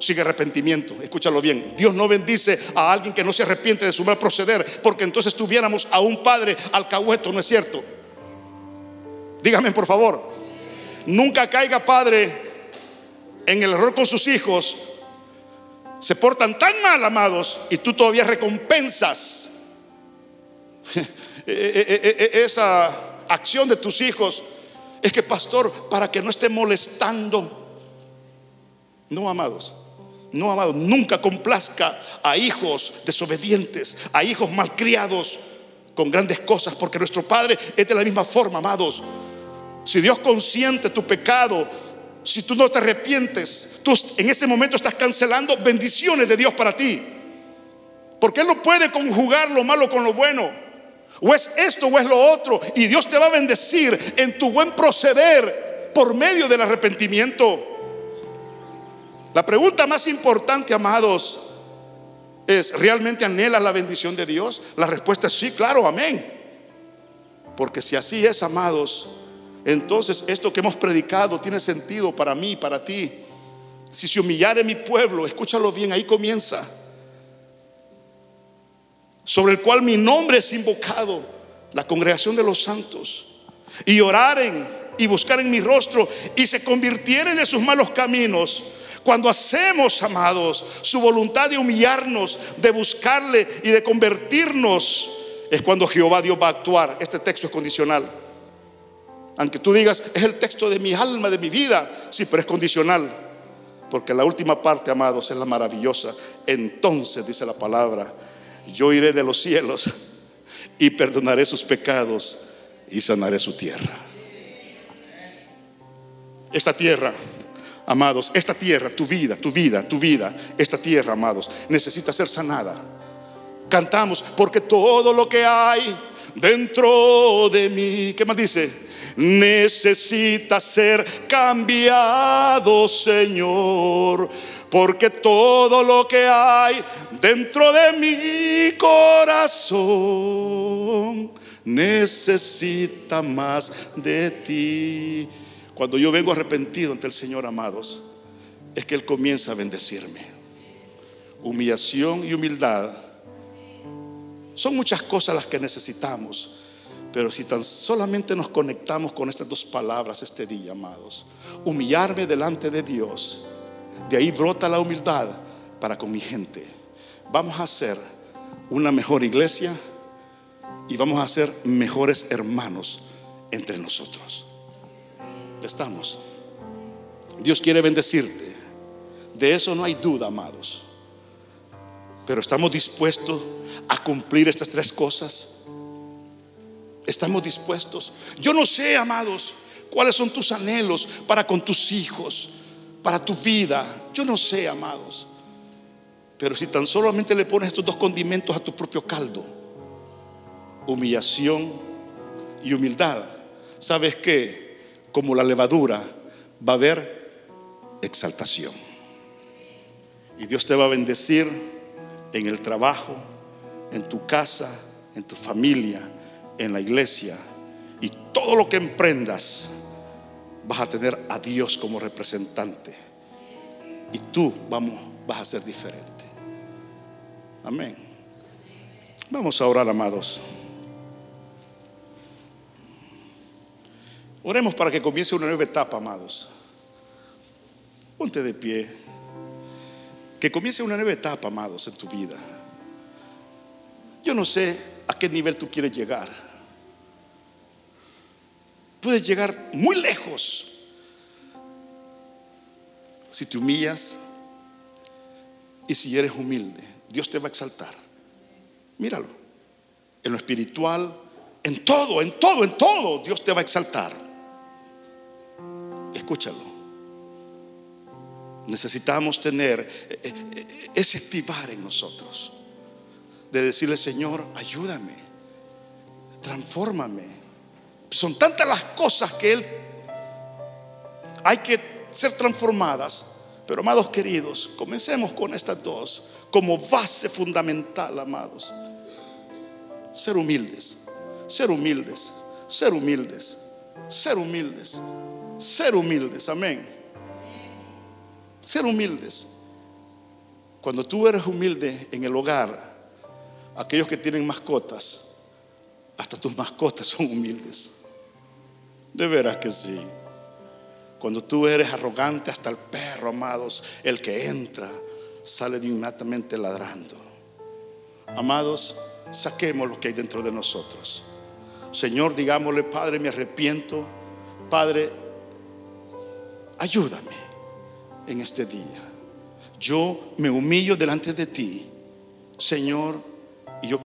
sin 0.04 0.20
arrepentimiento. 0.20 0.96
Escúchalo 1.02 1.42
bien. 1.42 1.74
Dios 1.78 1.94
no 1.94 2.08
bendice 2.08 2.60
a 2.76 2.92
alguien 2.92 3.13
que 3.13 3.24
no 3.24 3.32
se 3.32 3.44
arrepiente 3.44 3.86
de 3.86 3.94
su 3.94 4.04
mal 4.04 4.18
proceder, 4.18 4.82
porque 4.82 5.04
entonces 5.04 5.34
tuviéramos 5.34 5.88
a 5.89 6.00
un 6.00 6.22
padre 6.22 6.58
alcahueto, 6.72 7.32
¿no 7.32 7.39
es 7.39 7.46
cierto? 7.46 7.84
Dígame 9.42 9.72
por 9.72 9.86
favor. 9.86 10.32
Nunca 11.06 11.50
caiga 11.50 11.84
padre 11.84 12.34
en 13.46 13.63
el 13.63 13.72
error 13.72 13.94
con 13.94 14.06
sus 14.06 14.28
hijos. 14.28 14.76
Se 16.00 16.16
portan 16.16 16.60
tan 16.60 16.82
mal, 16.82 17.04
amados, 17.06 17.60
y 17.70 17.78
tú 17.78 17.94
todavía 17.94 18.26
recompensas 18.26 19.52
esa 21.46 22.88
acción 23.28 23.70
de 23.70 23.78
tus 23.78 24.02
hijos. 24.02 24.44
Es 25.02 25.12
que, 25.12 25.24
pastor, 25.24 25.89
para 25.89 26.12
que 26.12 26.22
no 26.22 26.30
esté 26.30 26.50
molestando. 26.50 27.60
No, 29.10 29.30
amados. 29.30 29.76
No, 30.34 30.52
amado, 30.52 30.74
nunca 30.74 31.22
complazca 31.22 31.98
a 32.24 32.36
hijos 32.36 32.93
desobedientes, 33.06 33.98
a 34.12 34.24
hijos 34.24 34.52
malcriados 34.52 35.39
con 35.93 36.10
grandes 36.10 36.39
cosas, 36.39 36.74
porque 36.76 36.98
nuestro 36.98 37.24
Padre 37.24 37.58
es 37.78 37.88
de 37.88 37.96
la 37.96 38.04
misma 38.04 38.24
forma, 38.24 38.58
amados. 38.58 39.04
Si 39.86 40.02
Dios 40.02 40.17
consiente 40.19 40.89
tu 40.89 41.04
pecado, 41.04 41.67
si 42.24 42.41
tú 42.41 42.56
no 42.56 42.69
te 42.69 42.80
arrepientes, 42.80 43.80
tú 43.84 43.93
en 44.17 44.30
ese 44.30 44.48
momento 44.48 44.76
estás 44.76 44.96
cancelando 44.96 45.56
bendiciones 45.58 46.28
de 46.28 46.36
Dios 46.36 46.54
para 46.54 46.76
ti. 46.76 47.02
Porque 48.19 48.41
Él 48.41 48.48
no 48.48 48.63
puede 48.63 48.89
conjugar 48.89 49.52
lo 49.52 49.63
malo 49.63 49.89
con 49.89 50.04
lo 50.04 50.13
bueno. 50.13 50.50
O 51.22 51.36
es 51.36 51.52
esto 51.58 51.88
o 51.88 52.00
es 52.00 52.06
lo 52.06 52.17
otro. 52.17 52.60
Y 52.76 52.88
Dios 52.88 53.08
te 53.08 53.17
va 53.17 53.28
a 53.28 53.30
bendecir 53.30 54.13
en 54.17 54.38
tu 54.39 54.50
buen 54.50 54.72
proceder 54.72 55.91
por 55.93 56.13
medio 56.15 56.48
del 56.48 56.62
arrepentimiento. 56.62 57.73
La 59.34 59.46
pregunta 59.46 59.88
más 59.88 60.08
importante, 60.08 60.74
amados, 60.74 61.39
es, 62.46 62.78
¿realmente 62.78 63.26
anhelas 63.26 63.62
la 63.62 63.72
bendición 63.72 64.15
de 64.15 64.26
Dios? 64.26 64.62
La 64.76 64.86
respuesta 64.86 65.28
es 65.28 65.34
sí, 65.34 65.52
claro, 65.52 65.88
amén. 65.88 66.24
Porque 67.58 67.82
si 67.82 67.96
así 67.96 68.26
es, 68.26 68.43
amados, 68.43 69.08
entonces 69.65 70.24
esto 70.28 70.52
que 70.54 70.60
hemos 70.60 70.76
predicado 70.76 71.39
tiene 71.39 71.60
sentido 71.60 72.15
para 72.15 72.36
mí, 72.36 72.56
para 72.56 72.84
ti. 72.84 73.12
Si 73.89 74.08
se 74.08 74.19
humillare 74.19 74.63
mi 74.63 74.76
pueblo, 74.76 75.26
escúchalo 75.26 75.72
bien, 75.72 75.91
ahí 75.91 76.04
comienza. 76.04 76.67
Sobre 79.24 79.54
el 79.54 79.62
cual 79.62 79.82
mi 79.82 79.98
nombre 79.98 80.39
es 80.39 80.54
invocado, 80.54 81.22
la 81.72 81.88
congregación 81.88 82.36
de 82.36 82.43
los 82.43 82.62
santos. 82.62 83.28
Y 83.86 84.00
oraren 84.02 84.67
y 84.98 85.08
buscaren 85.08 85.50
mi 85.50 85.60
rostro 85.60 86.08
y 86.36 86.46
se 86.46 86.63
convirtieren 86.63 87.38
de 87.38 87.46
sus 87.46 87.62
malos 87.62 87.89
caminos 87.91 88.62
cuando 89.04 89.28
hacemos, 89.30 90.02
amados, 90.02 90.63
su 90.82 91.02
voluntad 91.02 91.50
de 91.50 91.58
humillarnos, 91.58 92.38
de 92.58 92.72
buscarle 92.72 93.46
y 93.63 93.70
de 93.70 93.84
convertirnos, 93.84 95.10
es 95.52 95.62
cuando 95.62 95.88
Jehová 95.88 96.22
Dios 96.22 96.38
va 96.42 96.48
a 96.48 96.52
actuar. 96.52 96.98
Este 97.00 97.20
texto 97.20 97.48
es 97.48 97.54
condicional. 97.54 98.10
Aunque 99.38 99.60
tú 99.60 99.74
digas, 99.74 100.02
es 100.13 100.24
el 100.24 100.39
texto 100.39 100.70
de 100.70 100.80
mi 100.80 100.94
alma, 100.94 101.30
de 101.30 101.38
mi 101.38 101.50
vida, 101.50 102.08
sí, 102.12 102.26
pero 102.26 102.39
es 102.39 102.46
condicional. 102.46 103.10
Porque 103.89 104.13
la 104.13 104.24
última 104.24 104.62
parte, 104.62 104.89
amados, 104.89 105.30
es 105.30 105.38
la 105.38 105.46
maravillosa. 105.46 106.16
Entonces, 106.48 107.26
dice 107.28 107.46
la 107.46 107.54
palabra, 107.54 108.13
yo 108.74 108.94
iré 108.94 109.12
de 109.12 109.24
los 109.24 109.42
cielos 109.42 109.89
y 110.80 110.89
perdonaré 110.92 111.46
sus 111.46 111.63
pecados 111.63 112.39
y 112.89 113.02
sanaré 113.02 113.38
su 113.38 113.54
tierra. 113.54 113.98
Esta 116.52 116.72
tierra 116.72 117.13
Amados, 117.86 118.32
esta 118.34 118.54
tierra, 118.54 118.89
tu 118.89 119.06
vida, 119.06 119.36
tu 119.36 119.52
vida, 119.52 119.88
tu 119.88 120.00
vida, 120.00 120.34
esta 120.58 120.78
tierra, 120.78 121.13
amados, 121.13 121.52
necesita 121.67 122.13
ser 122.13 122.30
sanada. 122.30 122.76
Cantamos, 123.69 124.24
porque 124.38 124.62
todo 124.62 125.12
lo 125.12 125.28
que 125.28 125.46
hay 125.46 125.93
dentro 126.36 127.50
de 127.50 127.69
mí, 127.69 128.13
¿qué 128.13 128.24
más 128.26 128.38
dice? 128.38 128.72
Necesita 129.15 130.60
ser 130.60 131.06
cambiado, 131.28 132.88
Señor. 132.88 134.30
Porque 134.69 135.10
todo 135.10 135.84
lo 135.84 136.08
que 136.08 136.26
hay 136.26 136.84
dentro 137.22 137.72
de 137.72 137.91
mi 137.93 138.72
corazón 138.78 139.84
necesita 141.63 143.22
más 143.22 143.72
de 143.96 144.32
ti. 144.32 145.30
Cuando 145.76 145.98
yo 145.98 146.12
vengo 146.12 146.32
arrepentido 146.32 146.92
ante 146.92 147.08
el 147.08 147.14
Señor, 147.14 147.46
amados, 147.46 148.02
es 148.76 148.86
que 148.86 148.96
Él 148.96 149.06
comienza 149.06 149.52
a 149.52 149.56
bendecirme. 149.56 150.22
Humillación 151.42 152.26
y 152.26 152.34
humildad 152.34 152.92
son 154.56 154.76
muchas 154.76 155.02
cosas 155.02 155.36
las 155.36 155.46
que 155.46 155.60
necesitamos. 155.60 156.60
Pero 157.12 157.30
si 157.30 157.44
tan 157.44 157.64
solamente 157.64 158.36
nos 158.36 158.50
conectamos 158.50 159.12
con 159.12 159.30
estas 159.30 159.48
dos 159.48 159.64
palabras 159.66 160.24
este 160.24 160.48
día, 160.48 160.72
amados, 160.72 161.26
humillarme 161.64 162.26
delante 162.26 162.72
de 162.72 162.82
Dios, 162.82 163.44
de 164.10 164.18
ahí 164.18 164.32
brota 164.32 164.68
la 164.68 164.80
humildad 164.80 165.30
para 165.80 165.98
con 165.98 166.12
mi 166.12 166.20
gente. 166.20 166.66
Vamos 167.32 167.60
a 167.60 167.68
ser 167.68 167.98
una 168.70 168.92
mejor 168.92 169.24
iglesia 169.24 169.76
y 170.90 170.98
vamos 170.98 171.20
a 171.20 171.28
ser 171.28 171.54
mejores 171.64 172.28
hermanos 172.32 173.02
entre 173.52 173.78
nosotros. 173.78 174.46
Estamos. 175.67 176.19
Dios 177.39 177.60
quiere 177.62 177.82
bendecirte. 177.82 178.54
De 179.34 179.54
eso 179.54 179.73
no 179.76 179.84
hay 179.84 179.95
duda, 179.95 180.28
amados. 180.28 180.84
Pero 182.26 182.39
estamos 182.39 182.71
dispuestos 182.71 183.41
a 183.88 184.02
cumplir 184.02 184.47
estas 184.47 184.69
tres 184.69 184.91
cosas. 184.91 185.49
Estamos 187.06 187.43
dispuestos. 187.43 188.13
Yo 188.39 188.54
no 188.54 188.65
sé, 188.65 188.95
amados, 188.95 189.54
cuáles 189.89 190.15
son 190.15 190.30
tus 190.30 190.52
anhelos 190.52 191.08
para 191.28 191.45
con 191.45 191.60
tus 191.60 191.91
hijos, 191.91 192.49
para 193.02 193.23
tu 193.23 193.36
vida. 193.36 193.86
Yo 194.13 194.23
no 194.23 194.38
sé, 194.38 194.69
amados. 194.69 195.28
Pero 196.38 196.56
si 196.56 196.67
tan 196.67 196.88
solamente 196.88 197.36
le 197.36 197.45
pones 197.45 197.69
estos 197.69 197.86
dos 197.86 197.95
condimentos 197.95 198.56
a 198.56 198.60
tu 198.60 198.76
propio 198.76 199.06
caldo, 199.06 199.45
humillación 200.88 201.73
y 202.63 202.73
humildad, 202.73 203.23
¿sabes 203.80 204.15
que 204.15 204.62
Como 205.13 205.34
la 205.36 205.43
levadura 205.43 206.04
va 206.67 206.73
a 206.73 206.76
haber 206.76 207.23
exaltación. 208.02 208.73
Y 210.38 210.45
Dios 210.45 210.65
te 210.65 210.76
va 210.76 210.86
a 210.86 210.89
bendecir 210.89 211.47
en 212.34 212.47
el 212.47 212.62
trabajo, 212.62 213.15
en 213.91 214.04
tu 214.04 214.26
casa, 214.26 214.69
en 215.15 215.23
tu 215.23 215.36
familia, 215.36 216.02
en 216.58 216.73
la 216.73 216.82
iglesia. 216.82 217.38
Y 218.02 218.12
todo 218.34 218.56
lo 218.56 218.67
que 218.67 218.78
emprendas, 218.78 219.69
vas 220.67 220.82
a 220.82 220.89
tener 220.89 221.17
a 221.30 221.39
Dios 221.39 221.78
como 221.78 221.99
representante. 221.99 222.93
Y 224.12 224.17
tú 224.17 224.52
vamos, 224.69 224.99
vas 225.28 225.41
a 225.41 225.45
ser 225.45 225.63
diferente. 225.63 226.23
Amén. 227.63 227.95
Vamos 229.30 229.62
a 229.62 229.67
orar, 229.67 229.88
amados. 229.88 230.41
Oremos 234.44 234.76
para 234.76 234.92
que 234.92 235.02
comience 235.02 235.34
una 235.36 235.48
nueva 235.48 235.64
etapa, 235.64 235.98
amados. 235.98 236.50
Ponte 238.18 238.44
de 238.44 238.54
pie. 238.54 238.90
Que 240.40 240.52
comience 240.52 240.84
una 240.84 240.96
nueva 240.96 241.14
etapa, 241.14 241.48
amados, 241.48 241.88
en 241.88 241.94
tu 241.94 242.10
vida. 242.10 242.36
Yo 244.22 244.34
no 244.34 244.44
sé 244.44 244.78
a 245.08 245.18
qué 245.18 245.30
nivel 245.30 245.56
tú 245.56 245.70
quieres 245.70 245.94
llegar. 245.94 246.30
Puedes 249.00 249.26
llegar 249.26 249.72
muy 249.74 249.96
lejos 249.96 250.72
si 253.32 253.46
te 253.46 253.58
humillas 253.58 254.18
y 255.88 255.96
si 255.96 256.18
eres 256.18 256.32
humilde. 256.32 256.84
Dios 257.10 257.30
te 257.30 257.40
va 257.40 257.48
a 257.48 257.50
exaltar. 257.50 257.94
Míralo. 258.98 259.28
En 260.24 260.32
lo 260.32 260.38
espiritual, 260.38 261.14
en 261.64 261.84
todo, 261.84 262.22
en 262.22 262.40
todo, 262.40 262.64
en 262.64 262.78
todo, 262.78 263.24
Dios 263.24 263.44
te 263.44 263.52
va 263.54 263.60
a 263.60 263.62
exaltar. 263.62 264.23
Escúchalo. 266.13 266.73
Necesitamos 268.67 269.41
tener 269.41 269.80
eh, 269.82 270.19
eh, 270.23 270.34
eh, 270.56 270.89
ese 270.95 271.17
activar 271.17 271.69
en 271.69 271.84
nosotros. 271.84 272.54
De 273.52 273.62
decirle, 273.62 273.97
Señor, 273.97 274.43
ayúdame, 274.56 275.13
transfórmame. 276.41 277.26
Son 278.10 278.38
tantas 278.38 278.67
las 278.67 278.84
cosas 278.95 279.34
que 279.34 279.54
Él 279.54 279.65
hay 281.43 281.58
que 281.58 281.80
ser 282.12 282.32
transformadas. 282.34 283.26
Pero 283.67 283.82
amados 283.82 284.10
queridos, 284.10 284.69
comencemos 284.76 285.32
con 285.32 285.54
estas 285.54 285.82
dos 285.82 286.23
como 286.52 286.78
base 286.78 287.30
fundamental, 287.30 288.19
amados. 288.19 288.73
Ser 290.13 290.38
humildes, 290.38 290.97
ser 291.47 291.71
humildes, 291.71 292.32
ser 292.67 292.93
humildes, 292.93 293.58
ser 294.08 294.38
humildes, 294.38 294.97
ser 294.97 294.97
humildes, 294.97 295.02
amén. 296.49 296.88
Ser 298.62 298.86
humildes. 298.86 299.47
Cuando 300.82 301.06
tú 301.06 301.28
eres 301.28 301.45
humilde 301.47 302.08
en 302.12 302.23
el 302.23 302.36
hogar, 302.36 302.93
aquellos 303.76 304.08
que 304.08 304.17
tienen 304.17 304.45
mascotas, 304.45 305.30
hasta 306.17 306.38
tus 306.38 306.56
mascotas 306.58 307.08
son 307.08 307.26
humildes. 307.26 307.91
De 309.13 309.28
veras 309.28 309.58
que 309.58 309.71
sí. 309.71 309.99
Cuando 311.19 311.41
tú 311.43 311.67
eres 311.67 311.93
arrogante, 311.93 312.52
hasta 312.52 312.69
el 312.69 312.78
perro, 312.78 313.30
amados, 313.30 313.84
el 314.04 314.21
que 314.21 314.47
entra, 314.47 314.89
sale 315.43 315.80
de 315.80 315.88
inmediatamente 315.88 316.58
ladrando. 316.58 317.15
Amados, 318.28 318.95
saquemos 319.32 319.89
lo 319.89 319.99
que 319.99 320.10
hay 320.10 320.13
dentro 320.13 320.41
de 320.41 320.52
nosotros. 320.52 321.23
Señor, 321.91 322.36
digámosle, 322.36 322.84
Padre, 322.84 323.19
me 323.19 323.30
arrepiento. 323.30 324.04
Padre, 324.69 325.23
ayúdame 326.84 327.32
en 328.28 328.41
este 328.41 328.65
día. 328.65 329.02
Yo 329.80 330.34
me 330.38 330.50
humillo 330.50 330.98
delante 330.98 331.32
de 331.32 331.46
ti. 331.46 331.86
Señor, 332.58 333.15